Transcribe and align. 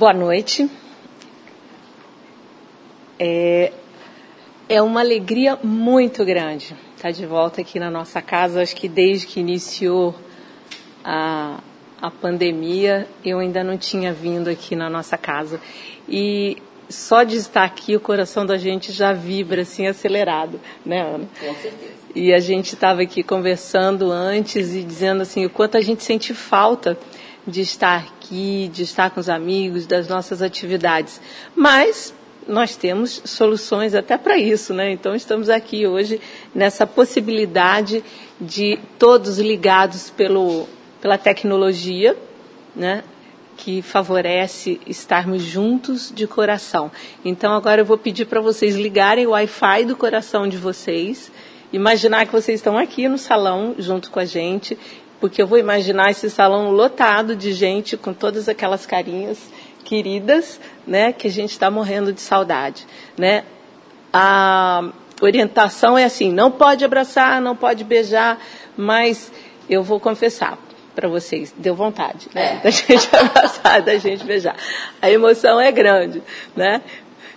Boa 0.00 0.14
noite. 0.14 0.66
É, 3.18 3.70
é 4.66 4.80
uma 4.80 5.00
alegria 5.00 5.58
muito 5.62 6.24
grande 6.24 6.74
estar 6.96 7.10
de 7.10 7.26
volta 7.26 7.60
aqui 7.60 7.78
na 7.78 7.90
nossa 7.90 8.22
casa. 8.22 8.62
Acho 8.62 8.74
que 8.74 8.88
desde 8.88 9.26
que 9.26 9.40
iniciou 9.40 10.14
a, 11.04 11.60
a 12.00 12.10
pandemia, 12.10 13.06
eu 13.22 13.40
ainda 13.40 13.62
não 13.62 13.76
tinha 13.76 14.10
vindo 14.10 14.48
aqui 14.48 14.74
na 14.74 14.88
nossa 14.88 15.18
casa. 15.18 15.60
E 16.08 16.56
só 16.88 17.22
de 17.22 17.36
estar 17.36 17.64
aqui, 17.64 17.94
o 17.94 18.00
coração 18.00 18.46
da 18.46 18.56
gente 18.56 18.92
já 18.92 19.12
vibra 19.12 19.60
assim 19.60 19.86
acelerado, 19.86 20.58
né, 20.82 21.02
Ana? 21.02 21.28
Com 21.38 21.54
certeza. 21.56 21.92
E 22.14 22.32
a 22.32 22.38
gente 22.38 22.72
estava 22.72 23.02
aqui 23.02 23.22
conversando 23.22 24.10
antes 24.10 24.74
e 24.74 24.82
dizendo 24.82 25.20
assim 25.20 25.44
o 25.44 25.50
quanto 25.50 25.76
a 25.76 25.82
gente 25.82 26.02
sente 26.02 26.32
falta 26.32 26.96
de 27.46 27.60
estar 27.60 27.98
aqui, 27.98 28.70
de 28.72 28.82
estar 28.82 29.10
com 29.10 29.20
os 29.20 29.28
amigos, 29.28 29.86
das 29.86 30.08
nossas 30.08 30.42
atividades. 30.42 31.20
Mas 31.54 32.14
nós 32.46 32.76
temos 32.76 33.22
soluções 33.24 33.94
até 33.94 34.18
para 34.18 34.36
isso, 34.36 34.74
né? 34.74 34.90
Então 34.90 35.14
estamos 35.14 35.48
aqui 35.48 35.86
hoje 35.86 36.20
nessa 36.54 36.86
possibilidade 36.86 38.02
de 38.40 38.78
todos 38.98 39.38
ligados 39.38 40.10
pelo, 40.10 40.66
pela 41.00 41.18
tecnologia, 41.18 42.16
né? 42.74 43.04
Que 43.56 43.82
favorece 43.82 44.80
estarmos 44.86 45.42
juntos 45.42 46.12
de 46.14 46.26
coração. 46.26 46.90
Então 47.24 47.52
agora 47.52 47.82
eu 47.82 47.84
vou 47.84 47.98
pedir 47.98 48.24
para 48.24 48.40
vocês 48.40 48.74
ligarem 48.74 49.26
o 49.26 49.30
Wi-Fi 49.30 49.84
do 49.84 49.96
coração 49.96 50.48
de 50.48 50.56
vocês, 50.56 51.30
imaginar 51.72 52.26
que 52.26 52.32
vocês 52.32 52.58
estão 52.58 52.76
aqui 52.78 53.06
no 53.06 53.18
salão 53.18 53.74
junto 53.78 54.10
com 54.10 54.18
a 54.18 54.24
gente, 54.24 54.78
porque 55.20 55.42
eu 55.42 55.46
vou 55.46 55.58
imaginar 55.58 56.10
esse 56.10 56.30
salão 56.30 56.70
lotado 56.70 57.36
de 57.36 57.52
gente 57.52 57.96
com 57.96 58.12
todas 58.12 58.48
aquelas 58.48 58.86
carinhas 58.86 59.38
queridas, 59.84 60.60
né, 60.86 61.12
que 61.12 61.26
a 61.26 61.30
gente 61.30 61.50
está 61.50 61.70
morrendo 61.70 62.12
de 62.12 62.20
saudade, 62.20 62.86
né? 63.18 63.44
A 64.12 64.90
orientação 65.20 65.96
é 65.98 66.04
assim, 66.04 66.32
não 66.32 66.50
pode 66.50 66.84
abraçar, 66.84 67.40
não 67.40 67.54
pode 67.54 67.84
beijar, 67.84 68.38
mas 68.76 69.30
eu 69.68 69.82
vou 69.82 70.00
confessar 70.00 70.58
para 70.94 71.08
vocês, 71.08 71.54
deu 71.56 71.74
vontade, 71.74 72.28
né, 72.34 72.56
É. 72.56 72.60
da 72.62 72.70
gente 72.70 73.08
abraçar, 73.14 73.82
da 73.82 73.96
gente 73.96 74.24
beijar. 74.24 74.56
A 75.00 75.10
emoção 75.10 75.60
é 75.60 75.70
grande, 75.70 76.22
né? 76.56 76.82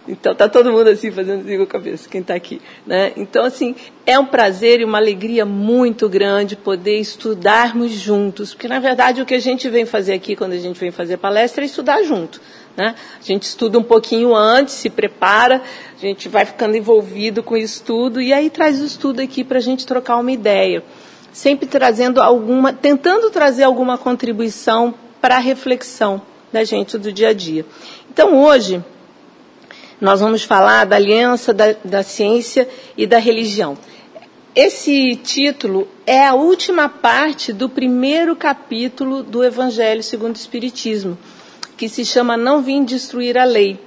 Então 0.08 0.36
tá 0.36 0.50
todo 0.50 0.72
mundo 0.72 0.90
assim 0.90 1.12
fazendo 1.12 1.42
assim 1.42 1.62
a 1.62 1.66
cabeça, 1.66 2.10
quem 2.10 2.20
está 2.20 2.36
aqui, 2.36 2.62
né? 2.86 3.14
Então 3.16 3.46
assim, 3.46 3.74
é 4.06 4.20
um 4.20 4.26
prazer 4.26 4.82
e 4.82 4.86
uma 4.86 4.98
alegria 4.98 5.46
muito 5.46 6.10
grande 6.10 6.58
poder 6.58 7.00
estudarmos 7.00 7.92
juntos, 7.92 8.54
porque 8.54 8.68
na 8.68 8.80
verdade 8.80 9.22
o 9.22 9.26
que 9.26 9.34
a 9.34 9.40
gente 9.40 9.70
vem 9.70 9.86
fazer 9.86 10.14
aqui 10.14 10.36
quando 10.36 10.52
a 10.52 10.58
gente 10.58 10.78
vem 10.78 10.92
fazer 10.92 11.18
palestra 11.18 11.64
é 11.64 11.66
estudar 11.66 12.04
junto, 12.04 12.42
né? 12.76 12.96
A 13.18 13.24
gente 13.24 13.44
estuda 13.44 13.80
um 13.80 13.84
pouquinho 13.84 14.36
antes, 14.36 14.74
se 14.74 14.90
prepara, 14.90 15.62
a 15.96 16.00
gente 16.02 16.28
vai 16.28 16.46
ficando 16.46 16.76
envolvido 16.76 17.42
com 17.42 17.54
o 17.54 17.58
estudo 17.58 18.22
e 18.22 18.34
aí 18.34 18.50
traz 18.50 18.82
o 18.82 18.86
estudo 18.86 19.22
aqui 19.22 19.42
para 19.42 19.60
a 19.60 19.62
gente 19.62 19.86
trocar 19.86 20.18
uma 20.18 20.34
ideia, 20.34 20.84
sempre 21.32 21.66
trazendo 21.66 22.22
alguma, 22.22 22.74
tentando 22.74 23.30
trazer 23.30 23.64
alguma 23.64 23.98
contribuição 23.98 24.94
para 25.22 25.38
a 25.38 25.40
reflexão 25.40 26.22
da 26.52 26.66
gente 26.66 26.98
do 26.98 27.10
dia 27.10 27.30
a 27.30 27.34
dia. 27.34 27.66
Então 28.12 28.44
hoje 28.44 28.84
nós 30.04 30.20
vamos 30.20 30.44
falar 30.44 30.86
da 30.86 30.98
aliança 30.98 31.54
da, 31.54 31.74
da 31.82 32.04
ciência 32.04 32.68
e 32.98 33.08
da 33.08 33.20
religião. 33.20 33.78
Esse 34.54 35.16
título 35.16 35.88
é 36.06 36.28
a 36.28 36.34
última 36.34 36.90
parte 36.90 37.54
do 37.54 37.70
primeiro 37.70 38.36
capítulo 38.36 39.24
do 39.24 39.42
Evangelho 39.46 40.04
segundo 40.04 40.36
o 40.36 40.38
Espiritismo, 40.38 41.18
que 41.78 41.88
se 41.88 42.04
chama 42.04 42.36
Não 42.36 42.62
Vim 42.62 42.84
Destruir 42.84 43.38
a 43.38 43.46
Lei. 43.46 43.80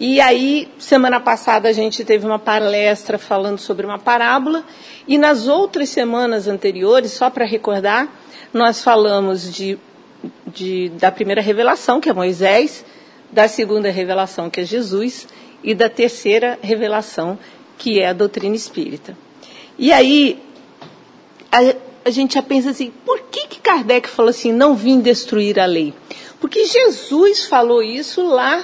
E 0.00 0.20
aí, 0.20 0.68
semana 0.76 1.20
passada, 1.20 1.68
a 1.68 1.72
gente 1.72 2.04
teve 2.04 2.26
uma 2.26 2.40
palestra 2.40 3.16
falando 3.16 3.58
sobre 3.58 3.86
uma 3.86 4.00
parábola, 4.00 4.64
e 5.06 5.16
nas 5.18 5.46
outras 5.46 5.88
semanas 5.88 6.48
anteriores, 6.48 7.12
só 7.12 7.30
para 7.30 7.44
recordar, 7.44 8.08
nós 8.52 8.82
falamos 8.82 9.54
de, 9.54 9.78
de, 10.48 10.88
da 10.98 11.12
primeira 11.12 11.40
revelação, 11.40 12.00
que 12.00 12.10
é 12.10 12.12
Moisés, 12.12 12.84
da 13.32 13.48
segunda 13.48 13.90
revelação, 13.90 14.50
que 14.50 14.60
é 14.60 14.64
Jesus, 14.64 15.26
e 15.64 15.74
da 15.74 15.88
terceira 15.88 16.58
revelação, 16.62 17.38
que 17.78 17.98
é 17.98 18.08
a 18.08 18.12
doutrina 18.12 18.54
espírita. 18.54 19.16
E 19.78 19.92
aí, 19.92 20.40
a, 21.50 21.58
a 22.04 22.10
gente 22.10 22.34
já 22.34 22.42
pensa 22.42 22.70
assim, 22.70 22.92
por 23.04 23.22
que, 23.30 23.46
que 23.46 23.60
Kardec 23.60 24.08
falou 24.08 24.30
assim, 24.30 24.52
não 24.52 24.74
vim 24.74 25.00
destruir 25.00 25.58
a 25.58 25.64
lei? 25.64 25.94
Porque 26.40 26.66
Jesus 26.66 27.46
falou 27.46 27.82
isso 27.82 28.22
lá 28.22 28.62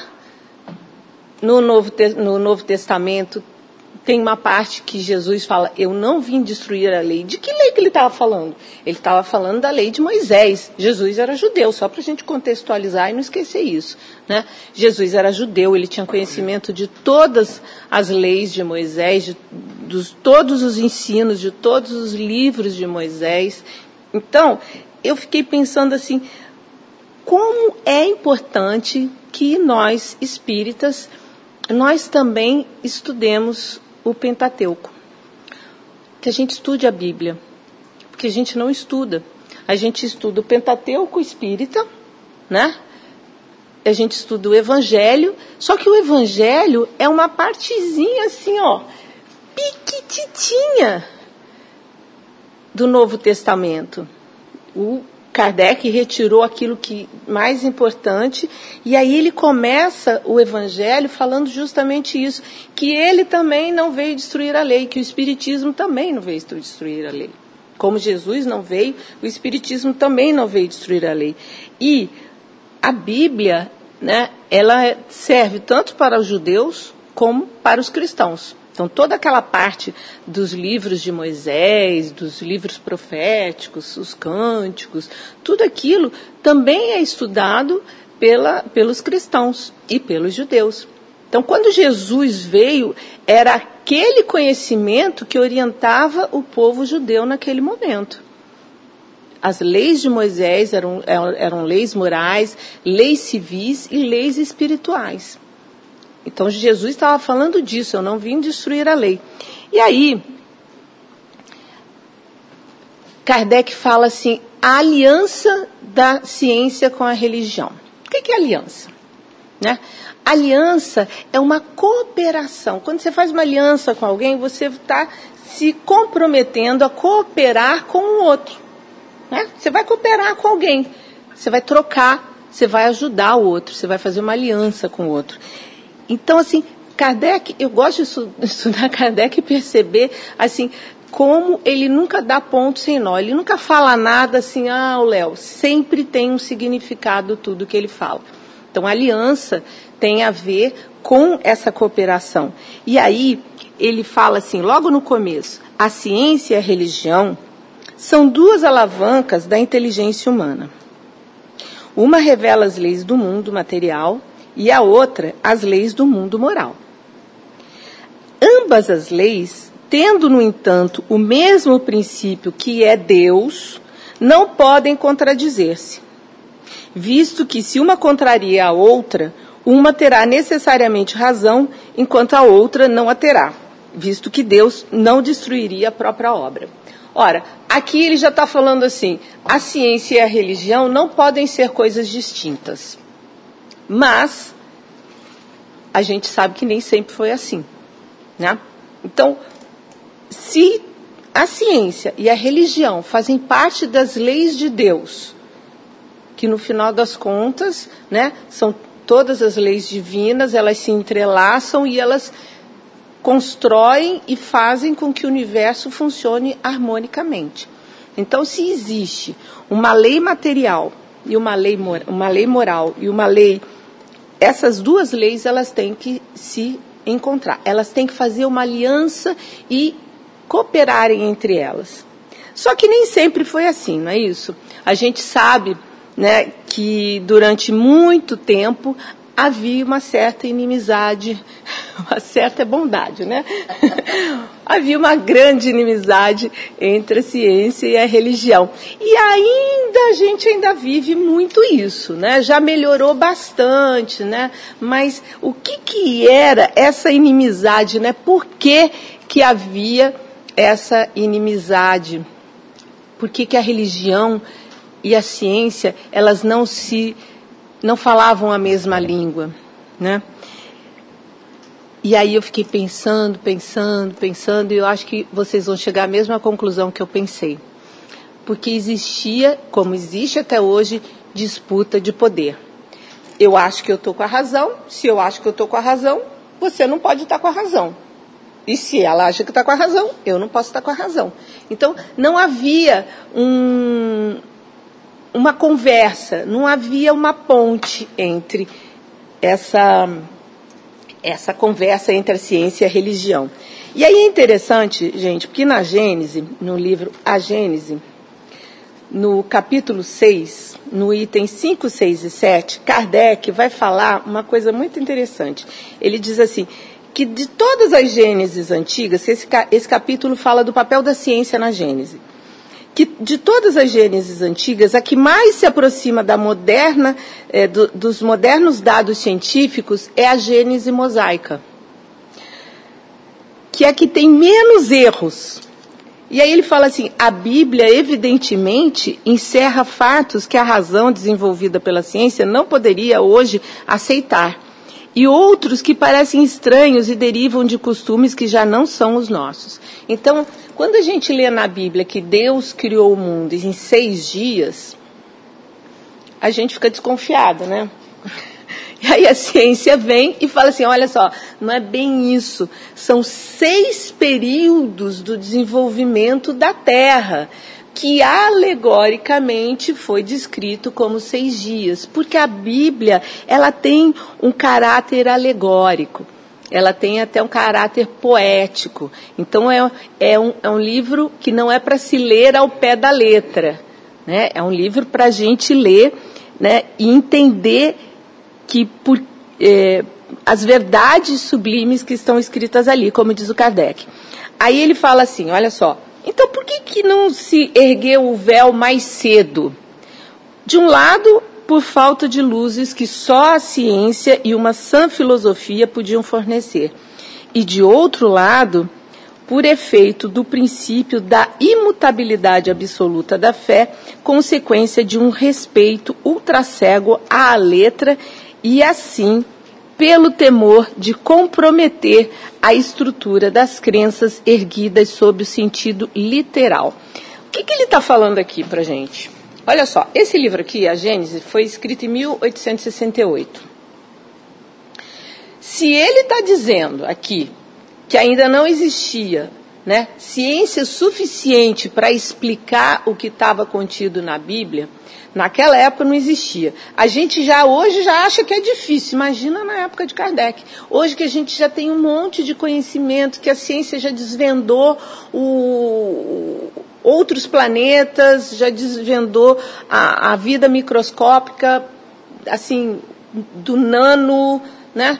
no 1.40 1.60
Novo, 1.60 1.92
no 2.16 2.38
Novo 2.38 2.64
Testamento, 2.64 3.42
tem 4.08 4.22
uma 4.22 4.38
parte 4.38 4.82
que 4.84 5.00
Jesus 5.00 5.44
fala, 5.44 5.70
eu 5.76 5.92
não 5.92 6.18
vim 6.18 6.42
destruir 6.42 6.94
a 6.94 7.02
lei. 7.02 7.24
De 7.24 7.36
que 7.36 7.52
lei 7.52 7.72
que 7.72 7.78
ele 7.78 7.88
estava 7.88 8.08
falando? 8.08 8.56
Ele 8.86 8.96
estava 8.96 9.22
falando 9.22 9.60
da 9.60 9.68
lei 9.68 9.90
de 9.90 10.00
Moisés. 10.00 10.72
Jesus 10.78 11.18
era 11.18 11.36
judeu, 11.36 11.70
só 11.72 11.90
para 11.90 12.00
a 12.00 12.02
gente 12.02 12.24
contextualizar 12.24 13.10
e 13.10 13.12
não 13.12 13.20
esquecer 13.20 13.60
isso. 13.60 13.98
Né? 14.26 14.46
Jesus 14.72 15.12
era 15.12 15.30
judeu, 15.30 15.76
ele 15.76 15.86
tinha 15.86 16.06
conhecimento 16.06 16.72
de 16.72 16.86
todas 16.86 17.60
as 17.90 18.08
leis 18.08 18.50
de 18.50 18.64
Moisés, 18.64 19.26
de 19.26 19.36
dos, 19.52 20.16
todos 20.22 20.62
os 20.62 20.78
ensinos, 20.78 21.38
de 21.38 21.50
todos 21.50 21.92
os 21.92 22.14
livros 22.14 22.74
de 22.74 22.86
Moisés. 22.86 23.62
Então, 24.14 24.58
eu 25.04 25.16
fiquei 25.16 25.42
pensando 25.42 25.94
assim, 25.94 26.22
como 27.26 27.76
é 27.84 28.06
importante 28.06 29.10
que 29.30 29.58
nós, 29.58 30.16
espíritas, 30.18 31.10
nós 31.68 32.08
também 32.08 32.66
estudemos 32.82 33.82
o 34.04 34.14
Pentateuco. 34.14 34.90
Que 36.20 36.28
a 36.28 36.32
gente 36.32 36.50
estude 36.50 36.86
a 36.86 36.90
Bíblia. 36.90 37.38
Porque 38.10 38.26
a 38.26 38.30
gente 38.30 38.58
não 38.58 38.70
estuda. 38.70 39.22
A 39.66 39.76
gente 39.76 40.04
estuda 40.04 40.40
o 40.40 40.44
Pentateuco 40.44 41.20
espírita, 41.20 41.86
né? 42.48 42.74
A 43.84 43.92
gente 43.92 44.12
estuda 44.12 44.48
o 44.48 44.54
Evangelho, 44.54 45.34
só 45.58 45.76
que 45.76 45.88
o 45.88 45.94
Evangelho 45.94 46.88
é 46.98 47.08
uma 47.08 47.28
partezinha 47.28 48.26
assim, 48.26 48.58
ó, 48.58 48.82
piquititinha 49.54 51.06
do 52.74 52.86
Novo 52.86 53.18
Testamento. 53.18 54.06
O 54.74 55.02
Kardec 55.38 55.88
retirou 55.88 56.42
aquilo 56.42 56.76
que 56.76 57.08
mais 57.24 57.62
importante 57.62 58.50
e 58.84 58.96
aí 58.96 59.14
ele 59.14 59.30
começa 59.30 60.20
o 60.24 60.40
evangelho 60.40 61.08
falando 61.08 61.48
justamente 61.48 62.20
isso, 62.20 62.42
que 62.74 62.90
ele 62.90 63.24
também 63.24 63.72
não 63.72 63.92
veio 63.92 64.16
destruir 64.16 64.56
a 64.56 64.62
lei, 64.62 64.88
que 64.88 64.98
o 64.98 65.00
espiritismo 65.00 65.72
também 65.72 66.12
não 66.12 66.20
veio 66.20 66.40
destruir 66.40 67.06
a 67.06 67.12
lei. 67.12 67.30
Como 67.78 68.00
Jesus 68.00 68.46
não 68.46 68.62
veio, 68.62 68.96
o 69.22 69.26
espiritismo 69.26 69.94
também 69.94 70.32
não 70.32 70.48
veio 70.48 70.66
destruir 70.66 71.06
a 71.06 71.12
lei. 71.12 71.36
E 71.80 72.10
a 72.82 72.90
Bíblia, 72.90 73.70
né, 74.02 74.30
ela 74.50 74.96
serve 75.08 75.60
tanto 75.60 75.94
para 75.94 76.18
os 76.18 76.26
judeus 76.26 76.92
como 77.14 77.46
para 77.62 77.80
os 77.80 77.88
cristãos. 77.88 78.56
Então, 78.78 78.88
toda 78.88 79.16
aquela 79.16 79.42
parte 79.42 79.92
dos 80.24 80.52
livros 80.52 81.00
de 81.00 81.10
Moisés, 81.10 82.12
dos 82.12 82.40
livros 82.40 82.78
proféticos, 82.78 83.96
os 83.96 84.14
cânticos, 84.14 85.10
tudo 85.42 85.64
aquilo 85.64 86.12
também 86.44 86.92
é 86.92 87.00
estudado 87.00 87.82
pela, 88.20 88.62
pelos 88.62 89.00
cristãos 89.00 89.72
e 89.90 89.98
pelos 89.98 90.32
judeus. 90.32 90.86
Então, 91.28 91.42
quando 91.42 91.72
Jesus 91.72 92.44
veio, 92.44 92.94
era 93.26 93.54
aquele 93.54 94.22
conhecimento 94.22 95.26
que 95.26 95.40
orientava 95.40 96.28
o 96.30 96.40
povo 96.40 96.86
judeu 96.86 97.26
naquele 97.26 97.60
momento. 97.60 98.22
As 99.42 99.58
leis 99.58 100.00
de 100.00 100.08
Moisés 100.08 100.72
eram, 100.72 101.02
eram 101.04 101.64
leis 101.64 101.96
morais, 101.96 102.56
leis 102.84 103.18
civis 103.18 103.88
e 103.90 103.96
leis 103.96 104.38
espirituais. 104.38 105.36
Então 106.28 106.48
Jesus 106.48 106.90
estava 106.90 107.18
falando 107.18 107.60
disso, 107.60 107.96
eu 107.96 108.02
não 108.02 108.18
vim 108.18 108.40
destruir 108.40 108.88
a 108.88 108.94
lei. 108.94 109.20
E 109.72 109.80
aí, 109.80 110.22
Kardec 113.24 113.74
fala 113.74 114.06
assim, 114.06 114.40
a 114.60 114.78
aliança 114.78 115.68
da 115.82 116.22
ciência 116.22 116.90
com 116.90 117.04
a 117.04 117.12
religião. 117.12 117.72
O 118.06 118.10
que 118.10 118.32
é 118.32 118.36
aliança? 118.36 118.90
Né? 119.60 119.78
Aliança 120.24 121.08
é 121.32 121.40
uma 121.40 121.60
cooperação. 121.60 122.80
Quando 122.80 123.00
você 123.00 123.10
faz 123.10 123.30
uma 123.30 123.42
aliança 123.42 123.94
com 123.94 124.06
alguém, 124.06 124.38
você 124.38 124.66
está 124.66 125.08
se 125.44 125.72
comprometendo 125.72 126.84
a 126.84 126.90
cooperar 126.90 127.84
com 127.86 127.98
o 127.98 128.24
outro. 128.24 128.56
Né? 129.30 129.48
Você 129.58 129.70
vai 129.70 129.84
cooperar 129.84 130.36
com 130.36 130.48
alguém, 130.48 130.86
você 131.34 131.50
vai 131.50 131.60
trocar, 131.60 132.34
você 132.50 132.66
vai 132.66 132.84
ajudar 132.84 133.36
o 133.36 133.44
outro, 133.44 133.74
você 133.74 133.86
vai 133.86 133.98
fazer 133.98 134.20
uma 134.20 134.32
aliança 134.32 134.88
com 134.88 135.06
o 135.06 135.10
outro. 135.10 135.38
Então, 136.08 136.38
assim, 136.38 136.64
Kardec, 136.96 137.54
eu 137.58 137.70
gosto 137.70 138.02
de 138.38 138.46
estudar 138.46 138.88
Kardec 138.90 139.38
e 139.38 139.42
perceber, 139.42 140.10
assim, 140.38 140.70
como 141.10 141.60
ele 141.64 141.88
nunca 141.88 142.20
dá 142.20 142.40
ponto 142.40 142.78
sem 142.78 142.98
nó. 142.98 143.18
Ele 143.18 143.34
nunca 143.34 143.56
fala 143.56 143.96
nada 143.96 144.38
assim, 144.38 144.68
ah, 144.68 144.98
o 145.00 145.04
Léo, 145.04 145.36
sempre 145.36 146.04
tem 146.04 146.30
um 146.30 146.38
significado 146.38 147.36
tudo 147.36 147.66
que 147.66 147.76
ele 147.76 147.88
fala. 147.88 148.20
Então, 148.70 148.86
aliança 148.86 149.62
tem 149.98 150.22
a 150.22 150.30
ver 150.30 150.74
com 151.02 151.38
essa 151.42 151.72
cooperação. 151.72 152.52
E 152.86 152.98
aí, 152.98 153.42
ele 153.78 154.02
fala 154.02 154.38
assim, 154.38 154.60
logo 154.60 154.90
no 154.90 155.00
começo: 155.00 155.60
a 155.78 155.88
ciência 155.88 156.54
e 156.54 156.58
a 156.58 156.60
religião 156.60 157.36
são 157.96 158.28
duas 158.28 158.62
alavancas 158.62 159.46
da 159.46 159.58
inteligência 159.58 160.30
humana. 160.30 160.70
Uma 161.96 162.18
revela 162.18 162.64
as 162.64 162.76
leis 162.76 163.02
do 163.02 163.16
mundo 163.16 163.52
material 163.52 164.20
e 164.58 164.70
a 164.72 164.80
outra 164.82 165.34
as 165.42 165.62
leis 165.62 165.94
do 165.94 166.04
mundo 166.04 166.38
moral. 166.38 166.76
Ambas 168.42 168.90
as 168.90 169.08
leis, 169.08 169.72
tendo, 169.88 170.28
no 170.28 170.42
entanto, 170.42 171.02
o 171.08 171.16
mesmo 171.16 171.80
princípio 171.80 172.52
que 172.52 172.84
é 172.84 172.96
Deus, 172.96 173.80
não 174.20 174.48
podem 174.48 174.96
contradizer-se, 174.96 176.00
visto 176.94 177.46
que 177.46 177.62
se 177.62 177.78
uma 177.78 177.96
contraria 177.96 178.66
a 178.66 178.72
outra, 178.72 179.32
uma 179.64 179.92
terá 179.92 180.26
necessariamente 180.26 181.14
razão, 181.14 181.68
enquanto 181.96 182.34
a 182.34 182.42
outra 182.42 182.88
não 182.88 183.08
a 183.08 183.14
terá, 183.14 183.52
visto 183.94 184.30
que 184.30 184.42
Deus 184.42 184.84
não 184.90 185.22
destruiria 185.22 185.88
a 185.88 185.92
própria 185.92 186.34
obra. 186.34 186.68
Ora, 187.14 187.42
aqui 187.68 188.04
ele 188.04 188.16
já 188.16 188.28
está 188.28 188.46
falando 188.46 188.84
assim: 188.84 189.18
a 189.44 189.58
ciência 189.58 190.16
e 190.16 190.20
a 190.20 190.26
religião 190.26 190.88
não 190.88 191.08
podem 191.08 191.46
ser 191.46 191.70
coisas 191.70 192.08
distintas. 192.08 192.98
Mas 193.88 194.54
a 195.92 196.02
gente 196.02 196.26
sabe 196.26 196.54
que 196.54 196.66
nem 196.66 196.80
sempre 196.80 197.14
foi 197.14 197.30
assim. 197.30 197.64
Né? 198.38 198.58
Então, 199.04 199.38
se 200.30 200.82
a 201.34 201.46
ciência 201.46 202.12
e 202.16 202.28
a 202.28 202.34
religião 202.34 203.02
fazem 203.02 203.38
parte 203.38 203.86
das 203.86 204.16
leis 204.16 204.56
de 204.56 204.68
Deus, 204.68 205.34
que 206.36 206.46
no 206.46 206.58
final 206.58 206.92
das 206.92 207.16
contas, 207.16 207.88
né, 208.10 208.32
são 208.48 208.74
todas 209.06 209.40
as 209.42 209.56
leis 209.56 209.88
divinas, 209.88 210.54
elas 210.54 210.78
se 210.78 210.90
entrelaçam 210.90 211.86
e 211.86 211.98
elas 211.98 212.32
constroem 213.22 214.22
e 214.28 214.36
fazem 214.36 214.94
com 214.94 215.12
que 215.12 215.26
o 215.26 215.28
universo 215.28 215.90
funcione 215.90 216.56
harmonicamente. 216.62 217.68
Então, 218.16 218.44
se 218.44 218.68
existe 218.68 219.36
uma 219.70 219.92
lei 219.92 220.20
material 220.20 220.92
e 221.24 221.36
uma 221.36 221.54
lei, 221.54 221.78
uma 222.06 222.28
lei 222.28 222.46
moral 222.46 222.94
e 222.98 223.08
uma 223.08 223.26
lei, 223.26 223.60
essas 224.40 224.80
duas 224.80 225.12
leis 225.12 225.46
elas 225.46 225.70
têm 225.70 225.94
que 225.94 226.22
se 226.34 226.78
encontrar, 227.06 227.60
elas 227.64 227.90
têm 227.90 228.06
que 228.06 228.12
fazer 228.12 228.44
uma 228.44 228.62
aliança 228.62 229.36
e 229.70 229.94
cooperarem 230.46 231.22
entre 231.24 231.56
elas. 231.56 232.06
Só 232.54 232.74
que 232.74 232.88
nem 232.88 233.06
sempre 233.06 233.44
foi 233.44 233.66
assim, 233.66 234.00
não 234.00 234.10
é 234.10 234.18
isso? 234.18 234.54
A 234.84 234.94
gente 234.94 235.20
sabe 235.20 235.76
né, 236.16 236.52
que 236.66 237.20
durante 237.20 237.70
muito 237.70 238.36
tempo 238.36 238.96
havia 239.36 239.84
uma 239.84 240.00
certa 240.00 240.48
inimizade, 240.48 241.40
uma 241.98 242.20
certa 242.20 242.64
bondade, 242.64 243.24
né? 243.24 243.44
havia 244.68 244.98
uma 244.98 245.16
grande 245.16 245.70
inimizade 245.70 246.52
entre 246.78 247.20
a 247.20 247.22
ciência 247.22 247.86
e 247.86 247.96
a 247.96 248.04
religião. 248.04 248.68
E 249.00 249.16
ainda 249.16 250.00
a 250.10 250.12
gente 250.12 250.46
ainda 250.46 250.74
vive 250.74 251.14
muito 251.14 251.62
isso, 251.64 252.12
né? 252.12 252.42
Já 252.42 252.60
melhorou 252.60 253.14
bastante, 253.14 254.22
né? 254.22 254.50
Mas 254.78 255.22
o 255.40 255.54
que 255.54 255.78
que 255.78 256.28
era 256.28 256.70
essa 256.76 257.10
inimizade, 257.10 257.98
né? 257.98 258.12
Por 258.12 258.44
que 258.44 258.90
que 259.26 259.40
havia 259.40 260.14
essa 260.54 261.08
inimizade? 261.16 262.24
Por 263.18 263.30
que 263.30 263.46
que 263.46 263.56
a 263.56 263.60
religião 263.60 264.40
e 265.02 265.14
a 265.14 265.22
ciência, 265.22 265.96
elas 266.12 266.42
não 266.42 266.66
se 266.66 267.16
não 267.82 267.96
falavam 267.96 268.52
a 268.52 268.58
mesma 268.58 268.98
língua, 268.98 269.50
né? 269.98 270.20
E 272.02 272.14
aí 272.14 272.34
eu 272.36 272.42
fiquei 272.42 272.64
pensando, 272.64 273.38
pensando, 273.38 274.14
pensando, 274.14 274.72
e 274.72 274.76
eu 274.76 274.86
acho 274.86 275.04
que 275.04 275.26
vocês 275.32 275.66
vão 275.66 275.76
chegar 275.76 276.04
à 276.04 276.08
mesma 276.08 276.38
conclusão 276.38 276.90
que 276.90 277.02
eu 277.02 277.06
pensei. 277.06 277.58
Porque 278.46 278.70
existia, 278.70 279.58
como 279.70 279.94
existe 279.94 280.38
até 280.38 280.60
hoje, 280.60 281.02
disputa 281.34 282.00
de 282.00 282.12
poder. 282.12 282.56
Eu 283.38 283.56
acho 283.56 283.82
que 283.82 283.90
eu 283.90 283.96
estou 283.96 284.14
com 284.14 284.22
a 284.22 284.26
razão, 284.26 284.72
se 284.88 285.06
eu 285.06 285.18
acho 285.20 285.40
que 285.40 285.48
eu 285.48 285.52
estou 285.52 285.66
com 285.66 285.76
a 285.76 285.80
razão, 285.80 286.22
você 286.60 286.86
não 286.86 286.98
pode 286.98 287.24
estar 287.24 287.38
com 287.38 287.46
a 287.46 287.52
razão. 287.52 287.94
E 288.66 288.76
se 288.76 289.00
ela 289.00 289.26
acha 289.26 289.44
que 289.44 289.50
está 289.50 289.64
com 289.64 289.70
a 289.70 289.74
razão, 289.74 290.10
eu 290.26 290.38
não 290.38 290.48
posso 290.48 290.68
estar 290.68 290.82
com 290.82 290.90
a 290.90 290.94
razão. 290.94 291.32
Então, 291.70 291.96
não 292.16 292.36
havia 292.36 293.06
um, 293.34 294.36
uma 295.32 295.54
conversa, 295.54 296.44
não 296.44 296.66
havia 296.66 297.12
uma 297.14 297.32
ponte 297.32 298.08
entre 298.18 298.68
essa, 299.40 300.06
essa 301.22 301.52
conversa 301.52 302.12
entre 302.12 302.34
a 302.34 302.38
ciência 302.38 302.84
e 302.84 302.88
a 302.88 302.90
religião. 302.90 303.50
E 303.94 304.04
aí 304.04 304.14
é 304.14 304.26
interessante, 304.26 305.12
gente, 305.16 305.46
porque 305.46 305.64
na 305.64 305.82
Gênese, 305.82 306.44
no 306.60 306.76
livro 306.76 307.10
A 307.24 307.38
Gênese, 307.38 307.98
no 309.10 309.42
capítulo 309.42 310.02
6, 310.02 310.76
no 310.92 311.12
item 311.12 311.46
5, 311.46 311.88
6 311.88 312.24
e 312.24 312.30
7, 312.30 312.80
Kardec 312.80 313.50
vai 313.50 313.70
falar 313.70 314.22
uma 314.26 314.44
coisa 314.44 314.70
muito 314.70 315.00
interessante. 315.00 315.66
Ele 316.00 316.18
diz 316.18 316.38
assim, 316.38 316.66
que 317.14 317.24
de 317.24 317.48
todas 317.48 317.92
as 317.92 318.10
Gênesis 318.10 318.70
antigas, 318.70 319.26
esse, 319.26 319.48
esse 319.72 319.88
capítulo 319.88 320.36
fala 320.36 320.62
do 320.62 320.72
papel 320.72 321.02
da 321.02 321.14
ciência 321.14 321.58
na 321.58 321.70
Gênese 321.70 322.20
que 322.98 323.08
de 323.20 323.38
todas 323.38 323.76
as 323.76 323.92
Gênesis 323.92 324.42
antigas, 324.42 324.92
a 324.92 325.00
que 325.00 325.14
mais 325.14 325.54
se 325.54 325.64
aproxima 325.64 326.24
da 326.24 326.36
moderna, 326.36 327.16
é, 327.48 327.68
do, 327.68 327.86
dos 327.94 328.20
modernos 328.20 328.80
dados 328.80 329.18
científicos 329.18 330.10
é 330.16 330.26
a 330.26 330.36
Gênese 330.36 330.90
mosaica, 330.90 331.60
que 333.70 333.84
é 333.84 333.88
a 333.88 333.92
que 333.92 334.08
tem 334.08 334.28
menos 334.28 334.90
erros. 334.90 335.60
E 336.28 336.40
aí 336.40 336.50
ele 336.50 336.64
fala 336.64 336.86
assim: 336.86 337.12
a 337.16 337.30
Bíblia, 337.30 337.88
evidentemente, 337.88 339.20
encerra 339.24 339.84
fatos 339.84 340.44
que 340.44 340.56
a 340.56 340.64
razão 340.64 341.12
desenvolvida 341.12 341.78
pela 341.78 342.02
ciência 342.02 342.44
não 342.44 342.64
poderia 342.64 343.22
hoje 343.22 343.62
aceitar, 343.86 344.60
e 345.14 345.24
outros 345.28 345.80
que 345.80 345.94
parecem 345.94 346.42
estranhos 346.42 347.08
e 347.08 347.14
derivam 347.14 347.64
de 347.64 347.78
costumes 347.78 348.34
que 348.34 348.48
já 348.48 348.64
não 348.64 348.86
são 348.86 349.14
os 349.14 349.28
nossos. 349.28 349.80
Então, 350.08 350.44
quando 350.78 350.94
a 350.94 351.02
gente 351.02 351.32
lê 351.32 351.50
na 351.50 351.66
Bíblia 351.66 352.04
que 352.04 352.20
Deus 352.20 352.72
criou 352.72 353.12
o 353.12 353.16
mundo 353.16 353.52
em 353.52 353.72
seis 353.72 354.30
dias, 354.30 354.96
a 356.40 356.50
gente 356.50 356.74
fica 356.74 356.88
desconfiado, 356.88 357.66
né? 357.66 357.90
E 359.00 359.06
aí 359.06 359.28
a 359.28 359.34
ciência 359.34 359.96
vem 359.96 360.34
e 360.40 360.48
fala 360.48 360.70
assim: 360.70 360.84
olha 360.84 361.06
só, 361.06 361.30
não 361.60 361.72
é 361.72 361.78
bem 361.78 362.34
isso. 362.34 362.68
São 362.96 363.22
seis 363.22 364.10
períodos 364.10 365.22
do 365.22 365.38
desenvolvimento 365.38 366.52
da 366.52 366.74
Terra, 366.74 367.48
que 367.94 368.20
alegoricamente 368.20 369.94
foi 369.94 370.20
descrito 370.20 370.90
como 370.90 371.20
seis 371.20 371.60
dias, 371.60 372.06
porque 372.06 372.36
a 372.36 372.48
Bíblia 372.48 373.22
ela 373.46 373.70
tem 373.70 374.12
um 374.42 374.50
caráter 374.50 375.28
alegórico 375.28 376.26
ela 376.70 376.92
tem 376.92 377.20
até 377.20 377.42
um 377.42 377.48
caráter 377.48 378.06
poético. 378.06 379.10
Então 379.38 379.70
é, 379.70 379.90
é, 380.20 380.38
um, 380.38 380.52
é 380.62 380.68
um 380.68 380.78
livro 380.78 381.30
que 381.40 381.50
não 381.50 381.70
é 381.70 381.78
para 381.78 381.98
se 381.98 382.18
ler 382.18 382.56
ao 382.56 382.68
pé 382.68 382.94
da 382.94 383.10
letra. 383.10 383.80
Né? 384.26 384.50
É 384.54 384.62
um 384.62 384.70
livro 384.70 385.06
para 385.06 385.26
a 385.26 385.30
gente 385.30 385.72
ler 385.72 386.12
né, 386.60 386.82
e 386.98 387.08
entender 387.08 387.96
que 388.66 388.84
por, 388.84 389.20
é, 389.60 390.04
as 390.44 390.64
verdades 390.64 391.40
sublimes 391.40 392.02
que 392.02 392.14
estão 392.14 392.38
escritas 392.38 392.88
ali, 392.88 393.10
como 393.10 393.32
diz 393.32 393.48
o 393.48 393.54
Kardec. 393.54 394.06
Aí 394.58 394.80
ele 394.80 394.94
fala 394.94 395.22
assim, 395.22 395.50
olha 395.50 395.70
só, 395.70 395.98
então 396.26 396.48
por 396.48 396.64
que, 396.64 396.80
que 396.80 397.02
não 397.02 397.30
se 397.30 397.70
ergueu 397.74 398.28
o 398.28 398.36
véu 398.36 398.72
mais 398.72 399.02
cedo? 399.02 399.74
De 400.66 400.76
um 400.76 400.86
lado, 400.86 401.42
por 401.68 401.82
falta 401.82 402.26
de 402.26 402.40
luzes 402.40 402.94
que 402.94 403.06
só 403.06 403.54
a 403.54 403.60
ciência 403.60 404.40
e 404.42 404.54
uma 404.54 404.72
sã 404.72 405.06
filosofia 405.06 405.86
podiam 405.86 406.22
fornecer. 406.22 406.90
E 407.54 407.62
de 407.62 407.82
outro 407.82 408.26
lado, 408.26 408.88
por 409.46 409.66
efeito 409.66 410.28
do 410.28 410.42
princípio 410.42 411.20
da 411.20 411.46
imutabilidade 411.60 412.70
absoluta 412.70 413.36
da 413.36 413.52
fé, 413.52 413.92
consequência 414.24 415.04
de 415.04 415.18
um 415.18 415.28
respeito 415.28 416.16
ultracego 416.24 417.20
à 417.28 417.54
letra 417.54 418.16
e 418.64 418.82
assim 418.82 419.44
pelo 419.98 420.30
temor 420.30 420.88
de 420.96 421.12
comprometer 421.12 422.30
a 422.62 422.72
estrutura 422.72 423.50
das 423.50 423.78
crenças 423.78 424.40
erguidas 424.46 425.10
sob 425.10 425.42
o 425.42 425.46
sentido 425.46 426.08
literal. 426.16 426.94
O 427.46 427.50
que, 427.50 427.62
que 427.62 427.74
ele 427.74 427.82
está 427.82 428.00
falando 428.00 428.38
aqui 428.38 428.64
para 428.64 428.82
gente? 428.82 429.36
Olha 429.70 429.84
só, 429.84 430.08
esse 430.14 430.38
livro 430.38 430.62
aqui, 430.62 430.88
a 430.88 430.94
Gênesis, 430.94 431.42
foi 431.42 431.62
escrito 431.62 432.06
em 432.06 432.08
1868. 432.08 433.62
Se 435.60 435.92
ele 435.92 436.20
está 436.20 436.40
dizendo 436.40 437.04
aqui 437.04 437.50
que 438.08 438.16
ainda 438.16 438.48
não 438.48 438.66
existia 438.66 439.50
né, 439.84 440.08
ciência 440.16 440.86
suficiente 440.86 441.90
para 441.90 442.10
explicar 442.10 443.02
o 443.04 443.14
que 443.14 443.26
estava 443.26 443.66
contido 443.66 444.22
na 444.22 444.38
Bíblia, 444.38 444.88
naquela 445.34 445.76
época 445.76 446.02
não 446.02 446.14
existia. 446.14 446.72
A 446.96 447.06
gente 447.06 447.44
já 447.44 447.66
hoje 447.66 448.02
já 448.02 448.24
acha 448.24 448.42
que 448.44 448.54
é 448.54 448.60
difícil, 448.62 449.16
imagina 449.16 449.64
na 449.64 449.80
época 449.80 450.06
de 450.06 450.14
Kardec. 450.14 450.64
Hoje 450.88 451.14
que 451.14 451.24
a 451.24 451.28
gente 451.28 451.54
já 451.54 451.68
tem 451.68 451.90
um 451.90 451.98
monte 451.98 452.42
de 452.42 452.54
conhecimento, 452.54 453.38
que 453.38 453.50
a 453.50 453.54
ciência 453.54 453.98
já 453.98 454.08
desvendou 454.08 454.96
o, 455.30 456.70
outros 457.08 457.46
planetas, 457.46 458.56
já 458.56 458.68
desvendou 458.70 459.58
a, 459.88 460.32
a 460.32 460.36
vida 460.36 460.68
microscópica, 460.68 461.84
assim, 462.46 463.00
do 463.54 463.76
nano, 463.76 464.60
né? 464.94 465.18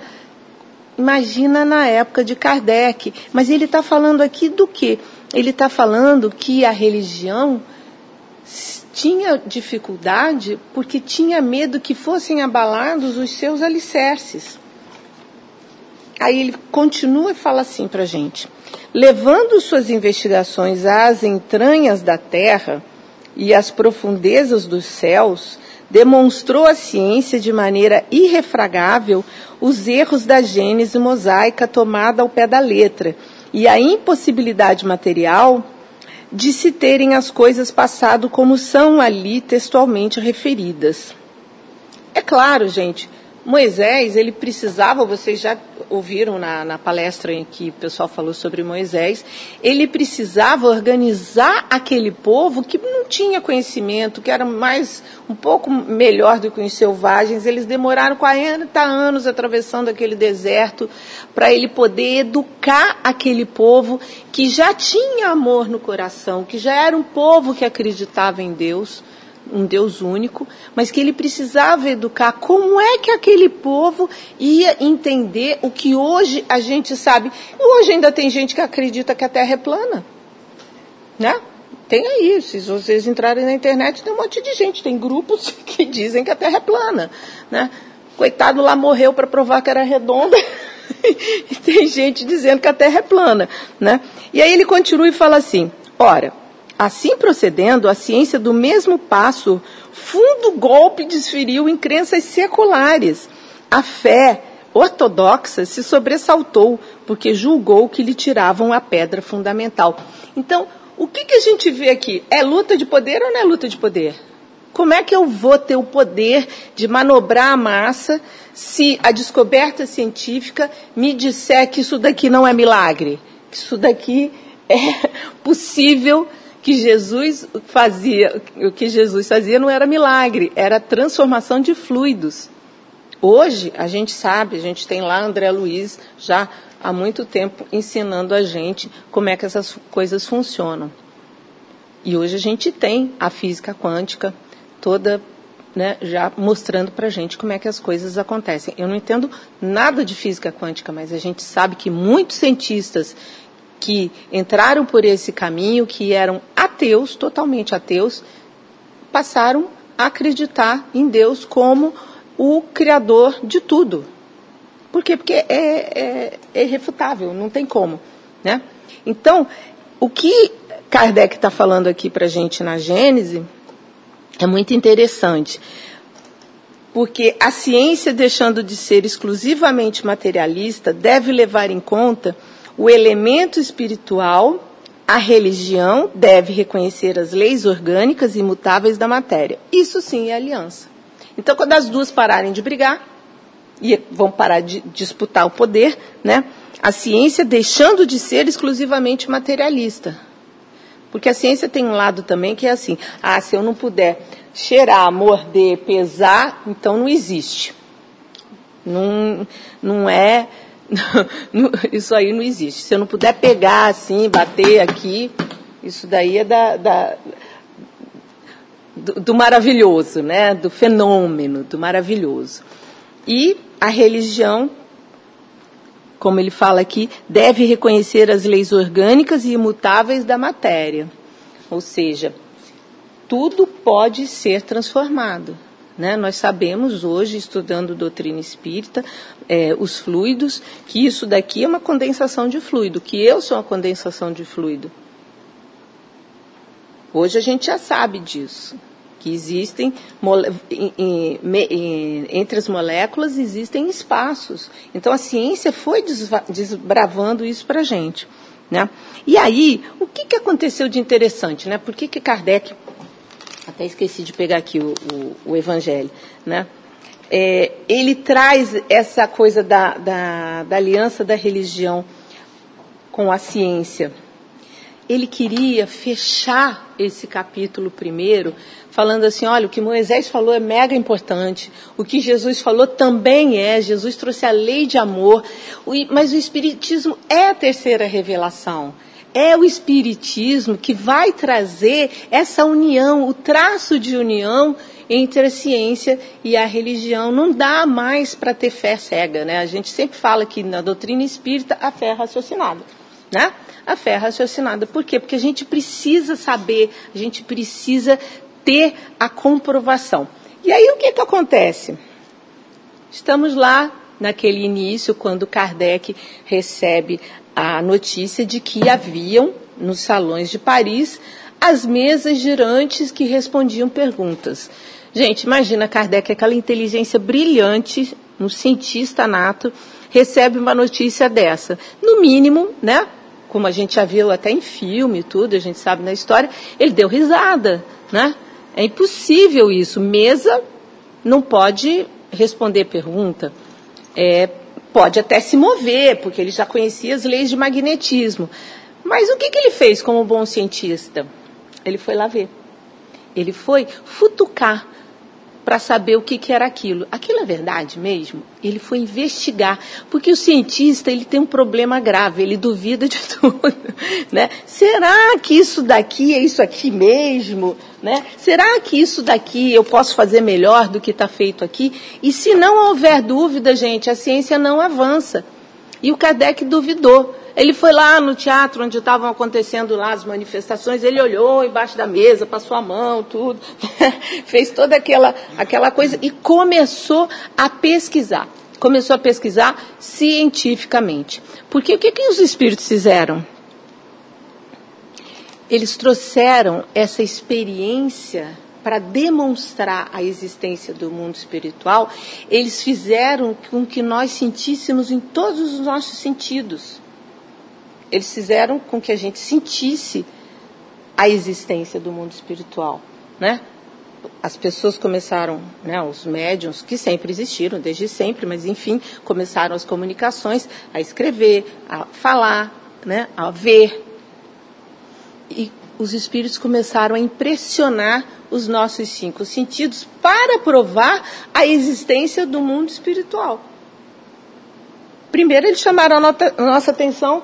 Imagina 0.96 1.64
na 1.64 1.86
época 1.86 2.24
de 2.24 2.34
Kardec. 2.34 3.14
Mas 3.32 3.48
ele 3.48 3.64
está 3.64 3.82
falando 3.82 4.20
aqui 4.20 4.48
do 4.48 4.66
quê? 4.66 4.98
Ele 5.32 5.50
está 5.50 5.68
falando 5.68 6.30
que 6.30 6.64
a 6.64 6.70
religião 6.70 7.62
tinha 8.92 9.40
dificuldade 9.46 10.58
porque 10.74 10.98
tinha 10.98 11.40
medo 11.40 11.80
que 11.80 11.94
fossem 11.94 12.42
abalados 12.42 13.16
os 13.16 13.30
seus 13.30 13.62
alicerces. 13.62 14.58
Aí 16.18 16.40
ele 16.40 16.54
continua 16.72 17.30
e 17.30 17.34
fala 17.34 17.60
assim 17.60 17.86
para 17.86 18.02
a 18.02 18.06
gente: 18.06 18.48
levando 18.92 19.60
suas 19.60 19.90
investigações 19.90 20.84
às 20.84 21.22
entranhas 21.22 22.02
da 22.02 22.18
terra 22.18 22.82
e 23.36 23.54
às 23.54 23.70
profundezas 23.70 24.66
dos 24.66 24.84
céus, 24.84 25.58
demonstrou 25.90 26.66
a 26.66 26.74
ciência 26.74 27.38
de 27.40 27.52
maneira 27.52 28.04
irrefragável 28.10 29.24
os 29.60 29.88
erros 29.88 30.24
da 30.24 30.42
gênese 30.42 30.98
mosaica 30.98 31.66
tomada 31.66 32.22
ao 32.22 32.28
pé 32.28 32.46
da 32.46 32.58
letra 32.58 33.16
e 33.52 33.66
a 33.66 33.80
impossibilidade 33.80 34.86
material 34.86 35.64
de 36.30 36.52
se 36.52 36.70
terem 36.70 37.14
as 37.14 37.30
coisas 37.30 37.70
passado 37.70 38.28
como 38.28 38.58
são 38.58 39.00
ali 39.00 39.40
textualmente 39.40 40.20
referidas. 40.20 41.14
É 42.14 42.20
claro, 42.20 42.68
gente, 42.68 43.08
Moisés, 43.48 44.14
ele 44.14 44.30
precisava, 44.30 45.06
vocês 45.06 45.40
já 45.40 45.56
ouviram 45.88 46.38
na, 46.38 46.66
na, 46.66 46.76
palestra 46.76 47.32
em 47.32 47.46
que 47.46 47.70
o 47.70 47.72
pessoal 47.72 48.06
falou 48.06 48.34
sobre 48.34 48.62
Moisés, 48.62 49.24
ele 49.62 49.86
precisava 49.86 50.66
organizar 50.66 51.64
aquele 51.70 52.10
povo 52.10 52.62
que 52.62 52.76
não 52.76 53.06
tinha 53.06 53.40
conhecimento, 53.40 54.20
que 54.20 54.30
era 54.30 54.44
mais 54.44 55.02
um 55.30 55.34
pouco 55.34 55.70
melhor 55.70 56.38
do 56.40 56.50
que 56.50 56.60
os 56.60 56.74
selvagens. 56.74 57.46
Eles 57.46 57.64
demoraram 57.64 58.16
40 58.16 58.82
anos 58.82 59.26
atravessando 59.26 59.88
aquele 59.88 60.14
deserto 60.14 60.90
para 61.34 61.50
ele 61.50 61.68
poder 61.68 62.18
educar 62.18 62.98
aquele 63.02 63.46
povo 63.46 63.98
que 64.30 64.50
já 64.50 64.74
tinha 64.74 65.28
amor 65.28 65.70
no 65.70 65.78
coração, 65.78 66.44
que 66.44 66.58
já 66.58 66.74
era 66.74 66.94
um 66.94 67.02
povo 67.02 67.54
que 67.54 67.64
acreditava 67.64 68.42
em 68.42 68.52
Deus 68.52 69.02
um 69.52 69.66
Deus 69.66 70.00
único, 70.00 70.46
mas 70.74 70.90
que 70.90 71.00
ele 71.00 71.12
precisava 71.12 71.88
educar 71.88 72.32
como 72.32 72.80
é 72.80 72.98
que 72.98 73.10
aquele 73.10 73.48
povo 73.48 74.08
ia 74.38 74.76
entender 74.80 75.58
o 75.62 75.70
que 75.70 75.94
hoje 75.94 76.44
a 76.48 76.60
gente 76.60 76.96
sabe. 76.96 77.30
Hoje 77.58 77.92
ainda 77.92 78.12
tem 78.12 78.28
gente 78.30 78.54
que 78.54 78.60
acredita 78.60 79.14
que 79.14 79.24
a 79.24 79.28
Terra 79.28 79.54
é 79.54 79.56
plana. 79.56 80.04
Né? 81.18 81.40
Tem 81.88 82.06
aí, 82.06 82.42
se 82.42 82.60
vocês 82.60 83.06
entrarem 83.06 83.44
na 83.44 83.52
internet, 83.52 84.02
tem 84.02 84.12
um 84.12 84.16
monte 84.16 84.42
de 84.42 84.54
gente, 84.54 84.82
tem 84.82 84.98
grupos 84.98 85.50
que 85.64 85.84
dizem 85.84 86.22
que 86.22 86.30
a 86.30 86.36
Terra 86.36 86.58
é 86.58 86.60
plana. 86.60 87.10
Né? 87.50 87.70
Coitado 88.16 88.60
lá 88.60 88.76
morreu 88.76 89.12
para 89.12 89.26
provar 89.26 89.62
que 89.62 89.70
era 89.70 89.82
redonda. 89.82 90.36
e 91.50 91.54
tem 91.54 91.86
gente 91.86 92.24
dizendo 92.24 92.60
que 92.60 92.68
a 92.68 92.74
Terra 92.74 92.98
é 92.98 93.02
plana. 93.02 93.48
Né? 93.80 94.00
E 94.32 94.42
aí 94.42 94.52
ele 94.52 94.64
continua 94.64 95.08
e 95.08 95.12
fala 95.12 95.36
assim: 95.36 95.72
ora, 95.98 96.32
Assim 96.78 97.16
procedendo, 97.16 97.88
a 97.88 97.94
ciência 97.94 98.38
do 98.38 98.54
mesmo 98.54 98.98
passo, 98.98 99.60
fundo 99.92 100.52
golpe 100.52 101.04
desferiu 101.04 101.68
em 101.68 101.76
crenças 101.76 102.22
seculares. 102.22 103.28
A 103.68 103.82
fé 103.82 104.42
ortodoxa 104.72 105.64
se 105.64 105.82
sobressaltou, 105.82 106.78
porque 107.04 107.34
julgou 107.34 107.88
que 107.88 108.02
lhe 108.02 108.14
tiravam 108.14 108.72
a 108.72 108.80
pedra 108.80 109.20
fundamental. 109.20 109.98
Então, 110.36 110.68
o 110.96 111.08
que, 111.08 111.24
que 111.24 111.34
a 111.34 111.40
gente 111.40 111.68
vê 111.70 111.90
aqui? 111.90 112.22
É 112.30 112.42
luta 112.42 112.76
de 112.76 112.86
poder 112.86 113.22
ou 113.22 113.32
não 113.32 113.40
é 113.40 113.44
luta 113.44 113.68
de 113.68 113.76
poder? 113.76 114.14
Como 114.72 114.94
é 114.94 115.02
que 115.02 115.16
eu 115.16 115.26
vou 115.26 115.58
ter 115.58 115.74
o 115.74 115.82
poder 115.82 116.46
de 116.76 116.86
manobrar 116.86 117.52
a 117.52 117.56
massa 117.56 118.20
se 118.54 119.00
a 119.02 119.10
descoberta 119.10 119.86
científica 119.86 120.70
me 120.94 121.12
disser 121.12 121.68
que 121.68 121.80
isso 121.80 121.98
daqui 121.98 122.30
não 122.30 122.46
é 122.46 122.52
milagre? 122.52 123.18
Que 123.50 123.56
isso 123.56 123.76
daqui 123.76 124.30
é 124.68 125.08
possível 125.42 126.28
que 126.68 126.74
Jesus 126.74 127.48
fazia, 127.64 128.42
o 128.56 128.70
que 128.70 128.90
Jesus 128.90 129.26
fazia 129.26 129.58
não 129.58 129.70
era 129.70 129.86
milagre, 129.86 130.52
era 130.54 130.78
transformação 130.78 131.62
de 131.62 131.74
fluidos. 131.74 132.50
Hoje 133.22 133.72
a 133.74 133.86
gente 133.86 134.12
sabe, 134.12 134.56
a 134.56 134.60
gente 134.60 134.86
tem 134.86 135.00
lá 135.00 135.18
André 135.18 135.50
Luiz 135.50 135.98
já 136.18 136.46
há 136.78 136.92
muito 136.92 137.24
tempo 137.24 137.66
ensinando 137.72 138.34
a 138.34 138.42
gente 138.42 138.90
como 139.10 139.30
é 139.30 139.36
que 139.38 139.46
essas 139.46 139.78
coisas 139.90 140.26
funcionam. 140.26 140.92
E 142.04 142.18
hoje 142.18 142.36
a 142.36 142.38
gente 142.38 142.70
tem 142.70 143.14
a 143.18 143.30
física 143.30 143.72
quântica 143.72 144.34
toda 144.78 145.22
né, 145.74 145.96
já 146.02 146.30
mostrando 146.36 146.92
para 146.92 147.06
a 147.06 147.10
gente 147.10 147.38
como 147.38 147.54
é 147.54 147.58
que 147.58 147.66
as 147.66 147.80
coisas 147.80 148.18
acontecem. 148.18 148.74
Eu 148.76 148.86
não 148.86 148.94
entendo 148.94 149.30
nada 149.58 150.04
de 150.04 150.14
física 150.14 150.52
quântica, 150.52 150.92
mas 150.92 151.14
a 151.14 151.18
gente 151.18 151.42
sabe 151.42 151.76
que 151.76 151.88
muitos 151.88 152.36
cientistas 152.36 153.16
que 153.78 154.10
entraram 154.32 154.84
por 154.84 155.04
esse 155.04 155.32
caminho, 155.32 155.86
que 155.86 156.12
eram 156.12 156.40
ateus, 156.78 157.16
totalmente 157.16 157.74
ateus, 157.74 158.22
passaram 159.10 159.66
a 159.96 160.06
acreditar 160.06 160.88
em 160.94 161.08
Deus 161.08 161.44
como 161.44 161.92
o 162.36 162.62
criador 162.72 163.40
de 163.42 163.60
tudo. 163.60 164.04
Por 164.92 165.02
quê? 165.02 165.16
Porque 165.16 165.32
é, 165.34 165.44
é, 165.48 166.38
é 166.54 166.62
irrefutável, 166.62 167.34
não 167.34 167.50
tem 167.50 167.66
como. 167.66 168.00
Né? 168.44 168.62
Então, 169.04 169.46
o 169.98 170.08
que 170.08 170.52
Kardec 170.88 171.34
está 171.34 171.50
falando 171.50 171.88
aqui 171.88 172.08
para 172.08 172.26
a 172.26 172.28
gente 172.28 172.62
na 172.62 172.78
Gênese 172.78 173.44
é 174.38 174.46
muito 174.46 174.72
interessante. 174.72 175.60
Porque 176.94 177.36
a 177.40 177.50
ciência, 177.50 178.12
deixando 178.12 178.62
de 178.62 178.76
ser 178.76 179.04
exclusivamente 179.04 180.06
materialista, 180.06 180.92
deve 180.92 181.32
levar 181.32 181.70
em 181.70 181.80
conta 181.80 182.36
o 182.76 182.88
elemento 182.88 183.58
espiritual, 183.58 184.67
a 185.08 185.16
religião 185.16 186.10
deve 186.14 186.52
reconhecer 186.52 187.18
as 187.18 187.32
leis 187.32 187.64
orgânicas 187.64 188.36
e 188.36 188.40
imutáveis 188.40 188.98
da 188.98 189.08
matéria. 189.08 189.58
Isso 189.72 190.02
sim 190.02 190.28
é 190.28 190.34
aliança. 190.34 190.86
Então, 191.38 191.56
quando 191.56 191.72
as 191.72 191.88
duas 191.88 192.10
pararem 192.10 192.52
de 192.52 192.60
brigar 192.60 193.08
e 193.80 193.98
vão 194.10 194.30
parar 194.30 194.60
de 194.60 194.82
disputar 194.92 195.46
o 195.46 195.50
poder, 195.50 195.96
né? 196.22 196.44
A 196.82 196.92
ciência 196.92 197.42
deixando 197.42 198.04
de 198.04 198.18
ser 198.18 198.46
exclusivamente 198.48 199.30
materialista. 199.30 200.14
Porque 201.10 201.30
a 201.30 201.34
ciência 201.34 201.70
tem 201.70 201.86
um 201.86 201.92
lado 201.92 202.22
também 202.22 202.54
que 202.54 202.66
é 202.66 202.70
assim: 202.70 202.98
ah, 203.22 203.40
se 203.40 203.56
eu 203.56 203.62
não 203.62 203.74
puder 203.74 204.20
cheirar, 204.52 205.10
morder, 205.10 205.78
pesar, 205.78 206.62
então 206.66 206.98
não 206.98 207.08
existe. 207.08 207.74
Não, 208.84 209.46
não 209.82 210.08
é 210.08 210.48
isso 211.92 212.14
aí 212.14 212.32
não 212.32 212.42
existe. 212.42 212.82
Se 212.82 212.94
eu 212.94 212.98
não 212.98 213.06
puder 213.06 213.34
pegar 213.34 213.86
assim, 213.86 214.28
bater 214.28 214.80
aqui, 214.80 215.30
isso 215.82 216.06
daí 216.06 216.38
é 216.38 216.44
da, 216.44 216.76
da 216.76 217.16
do, 218.96 219.20
do, 219.20 219.34
maravilhoso, 219.34 220.22
né? 220.22 220.54
Do 220.54 220.70
fenômeno, 220.70 221.62
do 221.64 221.78
maravilhoso. 221.78 222.62
E 223.26 223.56
a 223.80 223.88
religião, 223.88 224.70
como 226.18 226.40
ele 226.40 226.50
fala 226.50 226.80
aqui, 226.80 227.08
deve 227.28 227.64
reconhecer 227.64 228.30
as 228.30 228.44
leis 228.44 228.72
orgânicas 228.72 229.44
e 229.44 229.52
imutáveis 229.52 230.24
da 230.24 230.36
matéria. 230.38 231.08
Ou 231.70 231.80
seja, 231.80 232.34
tudo 233.28 233.66
pode 233.66 234.26
ser 234.26 234.62
transformado. 234.62 235.56
Né? 235.98 236.16
Nós 236.16 236.36
sabemos 236.36 237.02
hoje, 237.02 237.36
estudando 237.36 237.92
doutrina 237.92 238.38
espírita, 238.38 239.04
é, 239.48 239.74
os 239.76 239.98
fluidos, 239.98 240.62
que 240.86 241.04
isso 241.04 241.26
daqui 241.26 241.64
é 241.64 241.68
uma 241.68 241.80
condensação 241.80 242.48
de 242.48 242.60
fluido, 242.60 243.00
que 243.00 243.20
eu 243.20 243.42
sou 243.42 243.56
uma 243.56 243.64
condensação 243.64 244.32
de 244.32 244.44
fluido. 244.44 244.92
Hoje 247.12 247.36
a 247.36 247.40
gente 247.40 247.66
já 247.66 247.78
sabe 247.78 248.20
disso, 248.20 248.76
que 249.18 249.34
existem, 249.34 249.92
entre 252.30 252.58
as 252.58 252.68
moléculas 252.68 253.36
existem 253.36 253.88
espaços. 253.88 254.70
Então 254.94 255.12
a 255.12 255.18
ciência 255.18 255.72
foi 255.72 256.04
desbravando 256.48 257.44
isso 257.44 257.66
para 257.66 257.80
a 257.80 257.84
gente. 257.84 258.28
Né? 258.70 258.88
E 259.26 259.36
aí, 259.36 259.82
o 259.98 260.06
que, 260.06 260.26
que 260.26 260.36
aconteceu 260.36 260.88
de 260.88 261.00
interessante? 261.00 261.68
Né? 261.68 261.78
Por 261.78 261.94
que, 261.94 262.06
que 262.06 262.20
Kardec 262.20 262.74
até 263.78 263.86
esqueci 263.86 264.24
de 264.24 264.32
pegar 264.32 264.56
aqui 264.56 264.80
o, 264.80 264.92
o, 265.14 265.52
o 265.52 265.56
Evangelho, 265.56 266.10
né? 266.44 266.66
É, 267.30 267.70
ele 267.88 268.16
traz 268.16 268.74
essa 268.88 269.28
coisa 269.28 269.62
da, 269.62 269.96
da, 269.96 270.64
da 270.64 270.76
aliança 270.76 271.24
da 271.24 271.36
religião 271.36 272.04
com 273.12 273.30
a 273.30 273.38
ciência. 273.38 274.12
ele 275.08 275.28
queria 275.28 275.86
fechar 275.86 276.92
esse 276.98 277.28
capítulo 277.28 277.88
primeiro 277.88 278.52
falando 278.90 279.22
assim, 279.22 279.46
olha, 279.46 279.66
o 279.66 279.70
que 279.70 279.80
Moisés 279.80 280.28
falou 280.28 280.52
é 280.52 280.58
mega 280.58 280.94
importante, 280.94 281.70
o 281.96 282.04
que 282.04 282.18
Jesus 282.18 282.60
falou 282.60 282.86
também 282.86 283.58
é, 283.58 283.80
Jesus 283.80 284.16
trouxe 284.16 284.44
a 284.44 284.50
lei 284.50 284.86
de 284.86 284.98
amor, 284.98 285.44
mas 286.10 286.32
o 286.32 286.36
Espiritismo 286.36 287.16
é 287.28 287.50
a 287.50 287.54
terceira 287.54 288.06
revelação. 288.06 288.92
É 289.38 289.56
o 289.56 289.64
Espiritismo 289.64 290.76
que 290.76 290.92
vai 290.92 291.32
trazer 291.32 292.10
essa 292.28 292.64
união, 292.64 293.28
o 293.28 293.32
traço 293.32 293.96
de 293.96 294.16
união 294.16 294.74
entre 295.08 295.46
a 295.46 295.48
ciência 295.48 296.18
e 296.42 296.56
a 296.56 296.66
religião. 296.66 297.30
Não 297.30 297.52
dá 297.52 297.86
mais 297.86 298.34
para 298.34 298.52
ter 298.52 298.70
fé 298.70 298.96
cega, 298.96 299.44
né? 299.44 299.60
A 299.60 299.66
gente 299.66 299.90
sempre 299.90 300.18
fala 300.18 300.44
que 300.44 300.64
na 300.64 300.80
doutrina 300.80 301.22
espírita 301.22 301.78
a 301.80 301.92
fé 301.92 302.06
é 302.06 302.12
raciocinada, 302.14 302.80
né? 303.30 303.52
A 303.86 303.94
fé 303.94 304.10
é 304.10 304.16
raciocinada. 304.16 304.88
Por 304.88 305.04
quê? 305.04 305.20
Porque 305.20 305.36
a 305.36 305.40
gente 305.40 305.64
precisa 305.64 306.34
saber, 306.34 306.90
a 307.14 307.16
gente 307.16 307.44
precisa 307.44 308.18
ter 308.64 308.92
a 309.20 309.28
comprovação. 309.28 310.26
E 310.64 310.72
aí 310.72 310.90
o 310.90 310.96
que, 310.96 311.12
que 311.12 311.20
acontece? 311.20 311.96
Estamos 313.08 313.54
lá 313.54 313.92
naquele 314.18 314.64
início, 314.64 315.14
quando 315.14 315.46
Kardec 315.46 316.16
recebe 316.44 317.20
a 317.58 317.82
notícia 317.82 318.46
de 318.46 318.60
que 318.60 318.88
haviam, 318.88 319.52
nos 319.76 319.98
salões 319.98 320.48
de 320.48 320.60
Paris, 320.60 321.20
as 321.60 321.84
mesas 321.84 322.38
girantes 322.38 323.10
que 323.10 323.24
respondiam 323.24 323.88
perguntas. 323.88 324.70
Gente, 325.12 325.42
imagina 325.42 325.88
Kardec, 325.88 326.30
aquela 326.30 326.54
inteligência 326.54 327.18
brilhante, 327.18 328.16
um 328.38 328.48
cientista 328.48 329.26
nato, 329.26 329.72
recebe 330.08 330.56
uma 330.56 330.72
notícia 330.72 331.28
dessa. 331.28 331.76
No 332.00 332.20
mínimo, 332.20 332.68
né? 332.80 333.08
Como 333.48 333.66
a 333.66 333.72
gente 333.72 333.96
já 333.96 334.04
viu 334.04 334.30
até 334.30 334.52
em 334.52 334.60
filme 334.60 335.18
e 335.18 335.22
tudo, 335.24 335.56
a 335.56 335.58
gente 335.58 335.80
sabe 335.80 336.04
na 336.04 336.12
história, 336.12 336.48
ele 336.78 336.92
deu 336.92 337.08
risada, 337.08 337.84
né? 338.12 338.36
É 338.76 338.84
impossível 338.84 339.68
isso. 339.68 339.98
Mesa 339.98 340.62
não 341.24 341.42
pode 341.42 342.06
responder 342.30 342.84
pergunta. 342.84 343.52
É, 344.14 344.48
pode 344.92 345.18
até 345.20 345.40
se 345.40 345.56
mover, 345.56 346.20
porque 346.20 346.40
ele 346.40 346.50
já 346.50 346.66
conhecia 346.66 347.14
as 347.14 347.24
leis 347.24 347.50
de 347.50 347.56
magnetismo. 347.56 348.48
Mas 349.04 349.28
o 349.30 349.36
que, 349.36 349.50
que 349.50 349.58
ele 349.58 349.70
fez 349.70 350.02
como 350.02 350.24
bom 350.24 350.44
cientista? 350.44 351.26
Ele 351.84 351.98
foi 351.98 352.14
lá 352.14 352.26
ver. 352.26 352.48
Ele 353.34 353.52
foi 353.52 353.86
futucar 354.04 354.86
para 355.68 355.78
saber 355.78 356.16
o 356.16 356.22
que, 356.22 356.38
que 356.38 356.50
era 356.50 356.64
aquilo. 356.64 357.06
Aquilo 357.12 357.40
é 357.40 357.44
verdade 357.44 357.98
mesmo? 357.98 358.42
Ele 358.64 358.78
foi 358.78 358.98
investigar, 358.98 359.78
porque 360.10 360.30
o 360.30 360.36
cientista 360.36 361.10
ele 361.10 361.26
tem 361.26 361.40
um 361.40 361.46
problema 361.46 362.00
grave, 362.00 362.42
ele 362.42 362.56
duvida 362.56 363.06
de 363.06 363.18
tudo, 363.38 363.60
né? 364.32 364.48
Será 364.64 365.38
que 365.38 365.52
isso 365.52 365.82
daqui 365.82 366.34
é 366.34 366.38
isso 366.38 366.62
aqui 366.62 366.90
mesmo, 366.90 367.76
né? 368.02 368.24
Será 368.36 368.80
que 368.80 369.00
isso 369.00 369.22
daqui 369.22 369.72
eu 369.72 369.82
posso 369.82 370.14
fazer 370.14 370.40
melhor 370.40 370.88
do 370.88 371.00
que 371.00 371.10
está 371.10 371.26
feito 371.26 371.64
aqui? 371.64 372.00
E 372.22 372.32
se 372.32 372.54
não 372.54 372.88
houver 372.88 373.20
dúvida, 373.22 373.74
gente, 373.74 374.08
a 374.08 374.14
ciência 374.14 374.58
não 374.58 374.80
avança. 374.80 375.44
E 376.02 376.12
o 376.12 376.16
Kardec 376.16 376.64
duvidou. 376.64 377.34
Ele 377.56 377.74
foi 377.74 377.92
lá 377.92 378.20
no 378.20 378.36
teatro 378.36 378.84
onde 378.84 378.98
estavam 378.98 379.28
acontecendo 379.28 379.96
lá 379.96 380.12
as 380.12 380.24
manifestações, 380.24 381.02
ele 381.02 381.20
olhou 381.20 381.64
embaixo 381.64 381.96
da 381.96 382.06
mesa, 382.06 382.46
passou 382.46 382.76
a 382.76 382.80
mão, 382.80 383.24
tudo, 383.24 383.58
fez 384.46 384.70
toda 384.70 384.94
aquela, 384.94 385.34
aquela 385.56 385.90
coisa 385.90 386.16
e 386.22 386.30
começou 386.30 387.28
a 387.56 387.68
pesquisar. 387.68 388.46
Começou 388.78 389.16
a 389.16 389.18
pesquisar 389.18 389.76
cientificamente. 389.98 391.42
Porque 391.68 391.92
o 391.92 391.98
que, 391.98 392.12
que 392.12 392.28
os 392.28 392.38
espíritos 392.38 392.86
fizeram? 392.86 393.44
Eles 395.70 395.96
trouxeram 395.96 396.84
essa 396.94 397.22
experiência 397.22 398.56
para 398.82 398.98
demonstrar 398.98 400.08
a 400.12 400.22
existência 400.22 400.94
do 400.94 401.10
mundo 401.10 401.34
espiritual, 401.34 402.10
eles 402.48 402.82
fizeram 402.82 403.54
com 403.70 403.84
que 403.84 404.00
nós 404.00 404.30
sentíssemos 404.30 405.10
em 405.10 405.20
todos 405.20 405.74
os 405.74 405.80
nossos 405.80 406.18
sentidos. 406.18 407.00
Eles 408.10 408.32
fizeram 408.32 408.78
com 408.78 408.98
que 409.00 409.12
a 409.12 409.16
gente 409.16 409.38
sentisse 409.38 410.24
a 411.14 411.28
existência 411.28 412.00
do 412.00 412.10
mundo 412.10 412.32
espiritual, 412.32 413.02
né? 413.38 413.60
As 414.42 414.56
pessoas 414.56 414.96
começaram, 414.96 415.60
né, 415.84 416.00
os 416.02 416.24
médiums 416.24 416.80
que 416.80 416.96
sempre 416.96 417.30
existiram, 417.30 417.78
desde 417.78 418.08
sempre, 418.08 418.46
mas 418.46 418.64
enfim, 418.64 419.00
começaram 419.24 419.76
as 419.76 419.84
comunicações 419.84 420.68
a 420.94 421.00
escrever, 421.00 421.66
a 421.88 422.04
falar, 422.06 422.72
né, 423.04 423.28
a 423.36 423.50
ver. 423.50 424.07
E 425.50 425.72
os 425.98 426.14
espíritos 426.14 426.58
começaram 426.58 427.16
a 427.16 427.18
impressionar 427.18 428.24
os 428.50 428.68
nossos 428.68 429.08
cinco 429.08 429.44
sentidos 429.44 430.06
para 430.22 430.58
provar 430.60 431.22
a 431.52 431.66
existência 431.66 432.46
do 432.46 432.60
mundo 432.60 432.88
espiritual. 432.88 433.60
Primeiro, 435.32 435.66
eles 435.66 435.80
chamaram 435.80 436.16
a, 436.16 436.20
nota, 436.20 436.54
a 436.56 436.62
nossa 436.62 436.90
atenção 436.90 437.42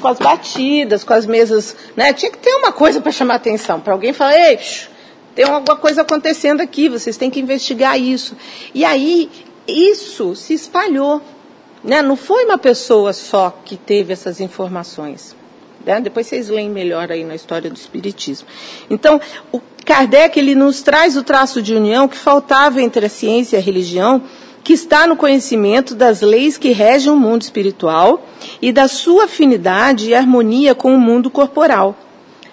com 0.00 0.08
as 0.08 0.18
batidas, 0.18 1.04
com 1.04 1.14
as 1.14 1.24
mesas, 1.24 1.76
né? 1.96 2.12
Tinha 2.12 2.30
que 2.30 2.38
ter 2.38 2.54
uma 2.56 2.72
coisa 2.72 3.00
para 3.00 3.12
chamar 3.12 3.36
atenção, 3.36 3.80
para 3.80 3.92
alguém 3.92 4.12
falar, 4.12 4.36
ei, 4.36 4.58
tem 5.34 5.44
alguma 5.44 5.76
coisa 5.76 6.02
acontecendo 6.02 6.62
aqui, 6.62 6.88
vocês 6.88 7.16
têm 7.16 7.30
que 7.30 7.38
investigar 7.38 7.98
isso. 8.00 8.34
E 8.74 8.84
aí, 8.84 9.30
isso 9.68 10.34
se 10.34 10.54
espalhou. 10.54 11.20
Né? 11.84 12.02
Não 12.02 12.16
foi 12.16 12.44
uma 12.46 12.58
pessoa 12.58 13.12
só 13.12 13.56
que 13.64 13.76
teve 13.76 14.12
essas 14.12 14.40
informações. 14.40 15.35
Né? 15.86 16.00
Depois 16.00 16.26
vocês 16.26 16.48
leem 16.48 16.68
melhor 16.68 17.12
aí 17.12 17.24
na 17.24 17.36
história 17.36 17.70
do 17.70 17.76
Espiritismo. 17.76 18.48
Então, 18.90 19.20
o 19.52 19.60
Kardec 19.84 20.36
ele 20.36 20.56
nos 20.56 20.82
traz 20.82 21.16
o 21.16 21.22
traço 21.22 21.62
de 21.62 21.72
união 21.74 22.08
que 22.08 22.16
faltava 22.16 22.82
entre 22.82 23.06
a 23.06 23.08
ciência 23.08 23.56
e 23.56 23.60
a 23.60 23.62
religião, 23.62 24.20
que 24.64 24.72
está 24.72 25.06
no 25.06 25.14
conhecimento 25.14 25.94
das 25.94 26.22
leis 26.22 26.58
que 26.58 26.72
regem 26.72 27.12
o 27.12 27.16
mundo 27.16 27.42
espiritual 27.42 28.26
e 28.60 28.72
da 28.72 28.88
sua 28.88 29.26
afinidade 29.26 30.10
e 30.10 30.14
harmonia 30.14 30.74
com 30.74 30.92
o 30.92 30.98
mundo 30.98 31.30
corporal. 31.30 31.96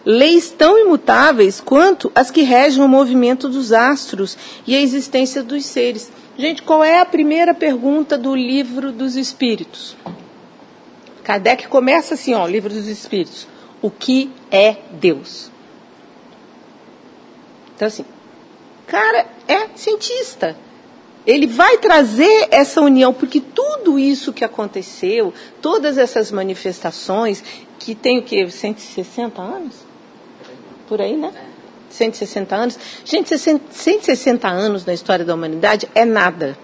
Leis 0.05 0.51
tão 0.51 0.77
imutáveis 0.77 1.59
quanto 1.59 2.11
as 2.13 2.29
que 2.29 2.43
regem 2.43 2.83
o 2.83 2.87
movimento 2.87 3.49
dos 3.49 3.73
astros 3.73 4.37
e 4.67 4.75
a 4.75 4.81
existência 4.81 5.41
dos 5.41 5.65
seres. 5.65 6.11
Gente, 6.37 6.61
qual 6.61 6.83
é 6.83 6.99
a 6.99 7.05
primeira 7.05 7.53
pergunta 7.53 8.15
do 8.15 8.35
livro 8.35 8.91
dos 8.91 9.15
Espíritos? 9.15 9.95
Kardec 11.23 11.67
começa 11.67 12.13
assim, 12.13 12.33
ó, 12.33 12.45
livro 12.45 12.73
dos 12.73 12.87
Espíritos. 12.87 13.47
O 13.81 13.89
que 13.89 14.31
é 14.51 14.77
Deus? 14.91 15.51
Então, 17.75 17.87
assim, 17.87 18.05
cara 18.87 19.25
é 19.47 19.69
cientista 19.75 20.55
ele 21.25 21.47
vai 21.47 21.77
trazer 21.77 22.47
essa 22.51 22.81
união, 22.81 23.13
porque 23.13 23.39
tudo 23.39 23.97
isso 23.97 24.33
que 24.33 24.43
aconteceu, 24.43 25.33
todas 25.61 25.97
essas 25.97 26.31
manifestações, 26.31 27.43
que 27.79 27.95
tem 27.95 28.19
o 28.19 28.23
quê? 28.23 28.49
160 28.49 29.41
anos? 29.41 29.73
Por 30.87 31.01
aí, 31.01 31.15
né? 31.15 31.31
160 31.89 32.55
anos. 32.55 32.79
Gente, 33.05 33.37
160 33.37 34.47
anos 34.47 34.85
na 34.85 34.93
história 34.93 35.23
da 35.23 35.33
humanidade 35.33 35.87
é 35.95 36.03
nada. 36.03 36.57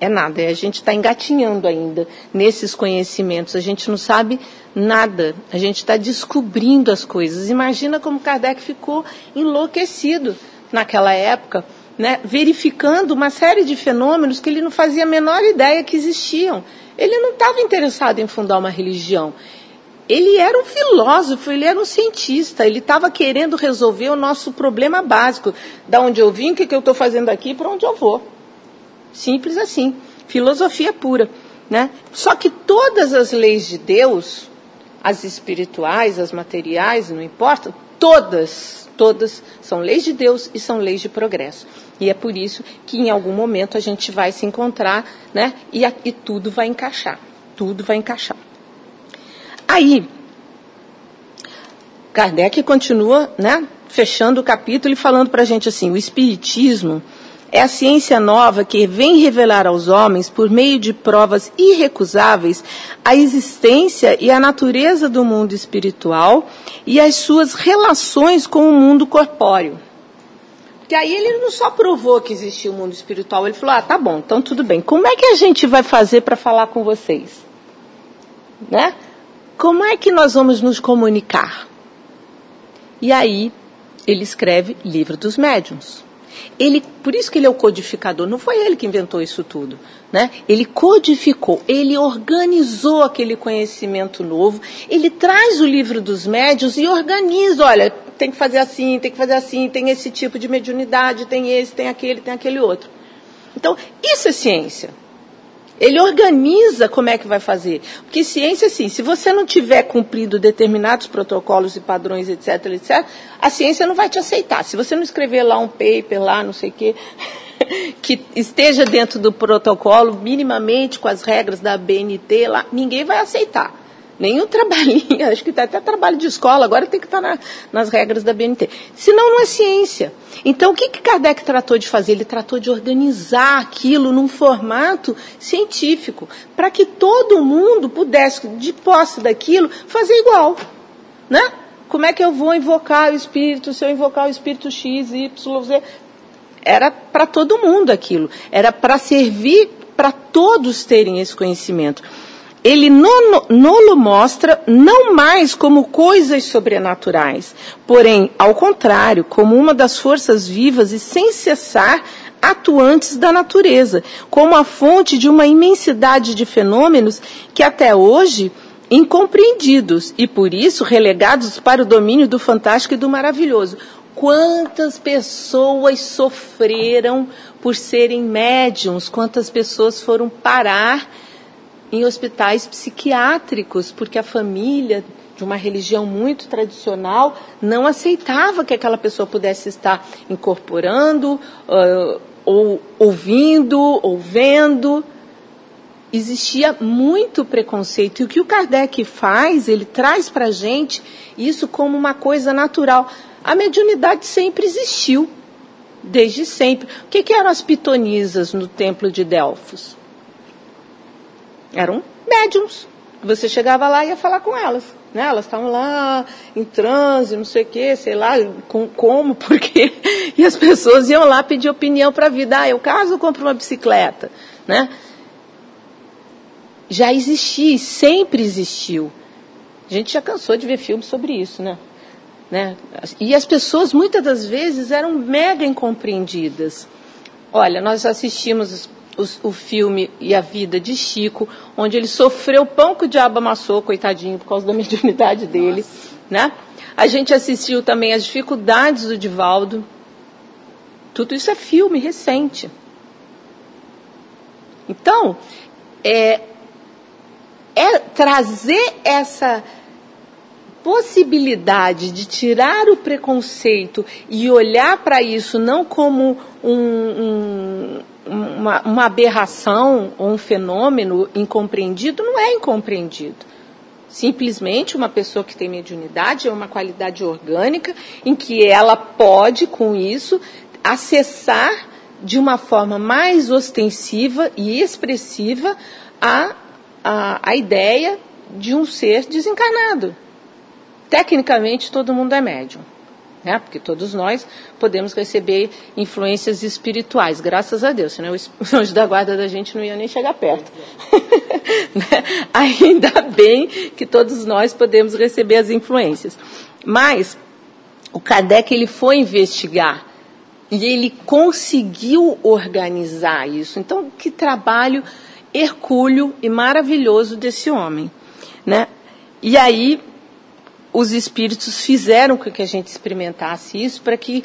É 0.00 0.08
nada. 0.08 0.40
A 0.42 0.54
gente 0.54 0.76
está 0.76 0.94
engatinhando 0.94 1.68
ainda 1.68 2.08
nesses 2.32 2.74
conhecimentos. 2.74 3.54
A 3.54 3.60
gente 3.60 3.90
não 3.90 3.98
sabe 3.98 4.40
nada. 4.74 5.34
A 5.52 5.58
gente 5.58 5.76
está 5.76 5.96
descobrindo 5.96 6.90
as 6.90 7.04
coisas. 7.04 7.50
Imagina 7.50 8.00
como 8.00 8.18
Kardec 8.18 8.62
ficou 8.62 9.04
enlouquecido 9.36 10.34
naquela 10.72 11.12
época 11.12 11.64
né, 12.00 12.18
verificando 12.24 13.10
uma 13.10 13.28
série 13.28 13.62
de 13.62 13.76
fenômenos 13.76 14.40
que 14.40 14.48
ele 14.48 14.62
não 14.62 14.70
fazia 14.70 15.02
a 15.02 15.06
menor 15.06 15.42
ideia 15.42 15.84
que 15.84 15.94
existiam. 15.94 16.64
Ele 16.96 17.18
não 17.18 17.32
estava 17.32 17.60
interessado 17.60 18.20
em 18.20 18.26
fundar 18.26 18.56
uma 18.56 18.70
religião. 18.70 19.34
Ele 20.08 20.38
era 20.38 20.58
um 20.58 20.64
filósofo, 20.64 21.52
ele 21.52 21.66
era 21.66 21.78
um 21.78 21.84
cientista, 21.84 22.66
ele 22.66 22.78
estava 22.78 23.10
querendo 23.10 23.54
resolver 23.54 24.08
o 24.08 24.16
nosso 24.16 24.50
problema 24.50 25.02
básico. 25.02 25.52
Da 25.86 26.00
onde 26.00 26.22
eu 26.22 26.32
vim, 26.32 26.52
o 26.52 26.56
que, 26.56 26.66
que 26.66 26.74
eu 26.74 26.78
estou 26.78 26.94
fazendo 26.94 27.28
aqui, 27.28 27.54
para 27.54 27.68
onde 27.68 27.84
eu 27.84 27.94
vou. 27.94 28.22
Simples 29.12 29.56
assim. 29.56 29.94
Filosofia 30.26 30.92
pura. 30.92 31.28
Né? 31.68 31.90
Só 32.12 32.34
que 32.34 32.50
todas 32.50 33.14
as 33.14 33.32
leis 33.32 33.68
de 33.68 33.78
Deus, 33.78 34.50
as 35.02 35.24
espirituais, 35.24 36.18
as 36.18 36.32
materiais, 36.32 37.10
não 37.10 37.22
importa, 37.22 37.72
todas, 37.98 38.88
todas 38.96 39.42
são 39.60 39.78
leis 39.80 40.02
de 40.02 40.12
Deus 40.12 40.50
e 40.52 40.58
são 40.58 40.78
leis 40.78 41.00
de 41.00 41.08
progresso. 41.08 41.66
E 42.00 42.08
é 42.08 42.14
por 42.14 42.36
isso 42.36 42.64
que 42.86 42.98
em 42.98 43.10
algum 43.10 43.32
momento 43.32 43.76
a 43.76 43.80
gente 43.80 44.10
vai 44.10 44.32
se 44.32 44.46
encontrar, 44.46 45.04
né? 45.34 45.54
E, 45.72 45.84
e 46.04 46.12
tudo 46.12 46.50
vai 46.50 46.66
encaixar. 46.66 47.20
Tudo 47.54 47.84
vai 47.84 47.96
encaixar. 47.96 48.36
Aí, 49.68 50.08
Kardec 52.12 52.62
continua, 52.62 53.32
né? 53.38 53.68
Fechando 53.88 54.40
o 54.40 54.44
capítulo 54.44 54.94
e 54.94 54.96
falando 54.96 55.30
para 55.30 55.42
a 55.42 55.44
gente 55.44 55.68
assim: 55.68 55.90
o 55.90 55.96
Espiritismo 55.96 57.02
é 57.52 57.60
a 57.60 57.68
ciência 57.68 58.20
nova 58.20 58.64
que 58.64 58.86
vem 58.86 59.18
revelar 59.18 59.66
aos 59.66 59.88
homens, 59.88 60.28
por 60.30 60.48
meio 60.48 60.78
de 60.78 60.92
provas 60.92 61.52
irrecusáveis, 61.58 62.62
a 63.04 63.14
existência 63.14 64.16
e 64.22 64.30
a 64.30 64.38
natureza 64.38 65.08
do 65.08 65.24
mundo 65.24 65.52
espiritual 65.52 66.48
e 66.86 67.00
as 67.00 67.16
suas 67.16 67.54
relações 67.54 68.46
com 68.46 68.68
o 68.68 68.72
mundo 68.72 69.06
corpóreo. 69.06 69.78
Porque 70.78 70.94
aí 70.94 71.14
ele 71.14 71.38
não 71.38 71.50
só 71.50 71.70
provou 71.70 72.20
que 72.20 72.32
existia 72.32 72.70
o 72.70 72.74
um 72.74 72.78
mundo 72.78 72.92
espiritual, 72.92 73.46
ele 73.46 73.54
falou: 73.54 73.74
ah, 73.76 73.82
tá 73.82 73.98
bom, 73.98 74.18
então 74.18 74.40
tudo 74.40 74.62
bem. 74.62 74.80
Como 74.80 75.06
é 75.06 75.16
que 75.16 75.26
a 75.26 75.34
gente 75.34 75.66
vai 75.66 75.82
fazer 75.82 76.22
para 76.22 76.36
falar 76.36 76.68
com 76.68 76.84
vocês? 76.84 77.44
Né? 78.68 78.94
Como 79.56 79.84
é 79.84 79.96
que 79.96 80.10
nós 80.10 80.34
vamos 80.34 80.60
nos 80.60 80.80
comunicar? 80.80 81.68
E 83.00 83.12
aí 83.12 83.52
ele 84.06 84.22
escreve 84.22 84.76
Livro 84.84 85.16
dos 85.16 85.36
Médiuns. 85.36 86.09
Ele, 86.60 86.82
por 87.02 87.14
isso 87.14 87.32
que 87.32 87.38
ele 87.38 87.46
é 87.46 87.48
o 87.48 87.54
codificador, 87.54 88.26
não 88.26 88.38
foi 88.38 88.66
ele 88.66 88.76
que 88.76 88.86
inventou 88.86 89.22
isso 89.22 89.42
tudo. 89.42 89.78
Né? 90.12 90.30
Ele 90.46 90.66
codificou, 90.66 91.62
ele 91.66 91.96
organizou 91.96 93.02
aquele 93.02 93.34
conhecimento 93.34 94.22
novo, 94.22 94.60
ele 94.86 95.08
traz 95.08 95.58
o 95.58 95.66
livro 95.66 96.02
dos 96.02 96.26
médios 96.26 96.76
e 96.76 96.86
organiza, 96.86 97.64
olha, 97.64 97.88
tem 98.18 98.30
que 98.30 98.36
fazer 98.36 98.58
assim, 98.58 98.98
tem 98.98 99.10
que 99.10 99.16
fazer 99.16 99.32
assim, 99.32 99.70
tem 99.70 99.88
esse 99.88 100.10
tipo 100.10 100.38
de 100.38 100.48
mediunidade, 100.48 101.24
tem 101.24 101.50
esse, 101.50 101.72
tem 101.72 101.88
aquele, 101.88 102.20
tem 102.20 102.34
aquele 102.34 102.60
outro. 102.60 102.90
Então, 103.56 103.74
isso 104.02 104.28
é 104.28 104.32
ciência. 104.32 104.90
Ele 105.80 105.98
organiza 105.98 106.88
como 106.88 107.08
é 107.08 107.16
que 107.16 107.26
vai 107.26 107.40
fazer. 107.40 107.80
Porque 108.04 108.22
ciência, 108.22 108.66
assim, 108.66 108.90
se 108.90 109.00
você 109.00 109.32
não 109.32 109.46
tiver 109.46 109.84
cumprido 109.84 110.38
determinados 110.38 111.06
protocolos 111.06 111.74
e 111.74 111.80
padrões, 111.80 112.28
etc, 112.28 112.66
etc, 112.66 113.06
a 113.40 113.48
ciência 113.48 113.86
não 113.86 113.94
vai 113.94 114.10
te 114.10 114.18
aceitar. 114.18 114.62
Se 114.62 114.76
você 114.76 114.94
não 114.94 115.02
escrever 115.02 115.42
lá 115.42 115.58
um 115.58 115.68
paper, 115.68 116.20
lá, 116.20 116.44
não 116.44 116.52
sei 116.52 116.68
o 116.68 116.72
quê, 116.72 116.94
que 118.02 118.20
esteja 118.36 118.84
dentro 118.84 119.18
do 119.18 119.32
protocolo, 119.32 120.20
minimamente 120.22 120.98
com 120.98 121.08
as 121.08 121.22
regras 121.22 121.60
da 121.60 121.78
BNT, 121.78 122.46
lá, 122.46 122.66
ninguém 122.70 123.04
vai 123.04 123.18
aceitar. 123.18 123.79
Nenhum 124.20 124.46
trabalhinho, 124.46 125.24
acho 125.32 125.42
que 125.42 125.50
tá 125.50 125.62
até 125.62 125.80
trabalho 125.80 126.18
de 126.18 126.26
escola, 126.26 126.66
agora 126.66 126.86
tem 126.86 127.00
que 127.00 127.06
estar 127.06 127.22
tá 127.22 127.28
na, 127.30 127.38
nas 127.72 127.88
regras 127.88 128.22
da 128.22 128.34
BNT. 128.34 128.68
Senão 128.94 129.30
não 129.30 129.40
é 129.40 129.46
ciência. 129.46 130.12
Então 130.44 130.72
o 130.72 130.74
que, 130.74 130.90
que 130.90 131.00
Kardec 131.00 131.42
tratou 131.42 131.78
de 131.78 131.88
fazer? 131.88 132.12
Ele 132.12 132.24
tratou 132.26 132.60
de 132.60 132.70
organizar 132.70 133.58
aquilo 133.58 134.12
num 134.12 134.28
formato 134.28 135.16
científico, 135.38 136.28
para 136.54 136.70
que 136.70 136.84
todo 136.84 137.42
mundo 137.42 137.88
pudesse, 137.88 138.46
de 138.46 138.74
posse 138.74 139.22
daquilo, 139.22 139.70
fazer 139.86 140.12
igual. 140.18 140.54
Né? 141.30 141.42
Como 141.88 142.04
é 142.04 142.12
que 142.12 142.22
eu 142.22 142.30
vou 142.30 142.54
invocar 142.54 143.12
o 143.12 143.16
espírito, 143.16 143.72
se 143.72 143.82
eu 143.86 143.88
invocar 143.88 144.26
o 144.26 144.30
espírito 144.30 144.70
X, 144.70 145.12
Y, 145.12 145.62
Z? 145.62 145.82
Era 146.62 146.90
para 146.90 147.26
todo 147.26 147.56
mundo 147.56 147.90
aquilo. 147.90 148.28
Era 148.52 148.70
para 148.70 148.98
servir 148.98 149.70
para 149.96 150.12
todos 150.12 150.84
terem 150.84 151.20
esse 151.20 151.34
conhecimento 151.34 152.02
ele 152.62 152.90
nolo 152.90 153.96
mostra 153.96 154.62
não 154.66 155.14
mais 155.14 155.54
como 155.54 155.84
coisas 155.84 156.44
sobrenaturais, 156.44 157.54
porém, 157.86 158.30
ao 158.38 158.54
contrário, 158.54 159.24
como 159.24 159.56
uma 159.56 159.72
das 159.72 159.98
forças 159.98 160.46
vivas 160.46 160.92
e 160.92 160.98
sem 160.98 161.32
cessar 161.32 162.02
atuantes 162.40 163.16
da 163.16 163.32
natureza, 163.32 164.02
como 164.30 164.54
a 164.54 164.64
fonte 164.64 165.18
de 165.18 165.28
uma 165.28 165.46
imensidade 165.46 166.34
de 166.34 166.44
fenômenos 166.44 167.20
que 167.54 167.62
até 167.62 167.94
hoje 167.94 168.52
incompreendidos 168.90 170.12
e 170.18 170.26
por 170.26 170.52
isso 170.52 170.82
relegados 170.84 171.60
para 171.60 171.82
o 171.82 171.86
domínio 171.86 172.26
do 172.26 172.38
fantástico 172.38 172.94
e 172.94 172.96
do 172.96 173.08
maravilhoso. 173.08 173.78
Quantas 174.14 174.98
pessoas 174.98 176.00
sofreram 176.00 177.28
por 177.62 177.76
serem 177.76 178.22
médiums, 178.22 179.08
quantas 179.08 179.48
pessoas 179.48 180.00
foram 180.00 180.28
parar 180.28 181.08
em 181.92 182.04
hospitais 182.04 182.66
psiquiátricos, 182.66 183.90
porque 183.90 184.18
a 184.18 184.22
família 184.22 185.04
de 185.36 185.44
uma 185.44 185.56
religião 185.56 186.04
muito 186.04 186.48
tradicional 186.48 187.36
não 187.62 187.86
aceitava 187.86 188.64
que 188.64 188.74
aquela 188.74 188.98
pessoa 188.98 189.26
pudesse 189.26 189.68
estar 189.68 190.06
incorporando, 190.28 191.40
uh, 191.66 192.20
ou 192.44 192.80
ouvindo, 192.98 193.80
ou 194.02 194.18
vendo. 194.18 195.04
Existia 196.12 196.76
muito 196.78 197.44
preconceito. 197.44 198.20
E 198.20 198.24
o 198.24 198.28
que 198.28 198.40
o 198.40 198.44
Kardec 198.44 199.04
faz, 199.04 199.68
ele 199.68 199.84
traz 199.84 200.28
para 200.28 200.46
a 200.46 200.50
gente 200.50 201.02
isso 201.38 201.66
como 201.66 201.96
uma 201.96 202.12
coisa 202.12 202.52
natural. 202.52 203.10
A 203.42 203.54
mediunidade 203.54 204.26
sempre 204.26 204.66
existiu, 204.66 205.30
desde 206.02 206.44
sempre. 206.44 206.86
O 207.04 207.08
que, 207.08 207.22
que 207.22 207.32
eram 207.32 207.48
as 207.48 207.62
pitonisas 207.62 208.52
no 208.52 208.66
templo 208.66 209.10
de 209.10 209.24
Delfos? 209.24 209.99
Eram 211.72 212.02
médiums. 212.28 212.86
Você 213.22 213.48
chegava 213.48 213.86
lá 213.88 214.04
e 214.04 214.08
ia 214.08 214.16
falar 214.16 214.40
com 214.40 214.56
elas. 214.56 214.84
Né? 215.12 215.22
Elas 215.22 215.44
estavam 215.44 215.70
lá 215.70 216.24
em 216.54 216.64
transe, 216.64 217.36
não 217.36 217.44
sei 217.44 217.62
o 217.62 217.66
quê, 217.66 217.96
sei 217.96 218.14
lá, 218.14 218.34
com, 218.68 218.88
como, 218.88 219.34
porque. 219.36 219.92
E 220.38 220.44
as 220.44 220.56
pessoas 220.56 221.10
iam 221.10 221.24
lá 221.24 221.42
pedir 221.42 221.68
opinião 221.68 222.12
para 222.12 222.26
a 222.26 222.30
vida. 222.30 222.60
Ah, 222.60 222.68
eu 222.68 222.78
caso 222.78 223.12
ou 223.12 223.18
compro 223.18 223.42
uma 223.42 223.54
bicicleta? 223.54 224.30
Né? 224.66 224.88
Já 226.88 227.12
existia, 227.12 227.78
sempre 227.78 228.42
existiu. 228.42 229.12
A 229.90 229.92
gente 229.92 230.12
já 230.12 230.22
cansou 230.22 230.56
de 230.56 230.66
ver 230.66 230.76
filmes 230.76 231.06
sobre 231.06 231.32
isso, 231.32 231.62
né? 231.62 231.76
né? 232.50 232.76
E 233.18 233.34
as 233.34 233.44
pessoas, 233.44 233.92
muitas 233.92 234.22
das 234.22 234.46
vezes, 234.46 234.90
eram 234.90 235.12
mega 235.14 235.64
incompreendidas. 235.64 236.86
Olha, 237.52 237.80
nós 237.80 238.06
assistimos 238.06 238.88
o, 239.20 239.48
o, 239.48 239.52
filme 239.52 240.10
e 240.18 240.34
a 240.34 240.40
vida 240.40 240.80
de 240.80 240.96
Chico, 240.96 241.48
onde 241.76 241.96
ele 241.96 242.06
sofreu 242.06 242.64
pão 242.64 242.94
que 242.94 243.04
o 243.04 243.08
diabo 243.08 243.38
amassou, 243.38 243.82
coitadinho, 243.82 244.38
por 244.38 244.46
causa 244.46 244.66
da 244.66 244.72
mediunidade 244.74 245.46
dele. 245.46 245.84
Né? 246.28 246.52
A 246.96 247.06
gente 247.06 247.34
assistiu 247.34 247.82
também 247.82 248.12
as 248.12 248.24
dificuldades 248.24 249.06
do 249.06 249.16
Divaldo. 249.16 249.84
Tudo 251.12 251.34
isso 251.34 251.50
é 251.50 251.54
filme 251.54 251.98
recente. 251.98 252.70
Então, 254.88 255.36
é, 256.02 256.40
é 257.76 257.98
trazer 257.98 258.94
essa 259.04 259.62
possibilidade 260.82 262.10
de 262.10 262.24
tirar 262.24 262.88
o 262.88 262.96
preconceito 262.96 264.04
e 264.28 264.50
olhar 264.50 264.98
para 264.98 265.22
isso 265.22 265.58
não 265.58 265.84
como 265.84 266.38
um, 266.64 266.72
um, 266.72 268.00
uma, 268.26 268.82
uma 268.82 269.04
aberração 269.04 270.12
ou 270.18 270.30
um 270.30 270.38
fenômeno 270.38 271.28
incompreendido, 271.34 272.22
não 272.22 272.38
é 272.38 272.52
incompreendido. 272.54 273.46
Simplesmente 274.08 274.96
uma 274.96 275.08
pessoa 275.08 275.44
que 275.44 275.56
tem 275.56 275.68
mediunidade 275.68 276.48
é 276.48 276.52
uma 276.52 276.66
qualidade 276.66 277.24
orgânica 277.24 277.94
em 278.24 278.34
que 278.34 278.64
ela 278.64 278.96
pode, 278.96 279.66
com 279.66 279.94
isso, 279.94 280.40
acessar 280.82 281.88
de 282.22 282.38
uma 282.38 282.58
forma 282.58 282.98
mais 282.98 283.50
ostensiva 283.50 284.50
e 284.56 284.80
expressiva 284.80 285.76
a, 286.20 286.54
a, 287.02 287.50
a 287.50 287.56
ideia 287.56 288.18
de 288.56 288.74
um 288.74 288.84
ser 288.84 289.26
desencarnado. 289.26 290.14
Tecnicamente, 291.08 291.90
todo 291.90 292.12
mundo 292.12 292.34
é 292.34 292.40
médium 292.40 292.82
né? 293.44 293.58
Porque 293.58 293.78
todos 293.78 294.14
nós 294.14 294.46
podemos 294.78 295.12
receber 295.12 295.70
influências 295.96 296.62
espirituais, 296.62 297.40
graças 297.40 297.82
a 297.82 297.92
Deus, 297.92 298.12
senão 298.12 298.34
o 298.34 298.36
anjo 298.76 298.94
da 298.94 299.06
guarda 299.06 299.36
da 299.36 299.46
gente 299.46 299.76
não 299.76 299.84
ia 299.84 299.96
nem 299.96 300.08
chegar 300.08 300.34
perto. 300.34 300.70
né? 301.94 302.48
Ainda 302.52 303.22
bem 303.22 303.66
que 303.66 304.06
todos 304.06 304.44
nós 304.44 304.72
podemos 304.72 305.14
receber 305.14 305.56
as 305.56 305.70
influências. 305.70 306.38
Mas 306.84 307.36
o 308.12 308.20
Kardec 308.20 308.72
ele 308.74 308.86
foi 308.86 309.16
investigar 309.16 310.06
e 310.70 310.84
ele 310.84 311.10
conseguiu 311.26 312.38
organizar 312.42 313.48
isso. 313.48 313.78
Então, 313.78 314.10
que 314.16 314.30
trabalho 314.30 315.02
hercúleo 315.52 316.34
e 316.40 316.48
maravilhoso 316.48 317.36
desse 317.36 317.70
homem, 317.70 318.10
né? 318.64 318.86
E 319.42 319.56
aí 319.56 320.00
os 320.92 321.12
espíritos 321.12 321.80
fizeram 321.80 322.36
com 322.36 322.50
que 322.50 322.62
a 322.62 322.66
gente 322.66 322.88
experimentasse 322.88 323.82
isso 323.82 324.02
para 324.02 324.16
que 324.16 324.44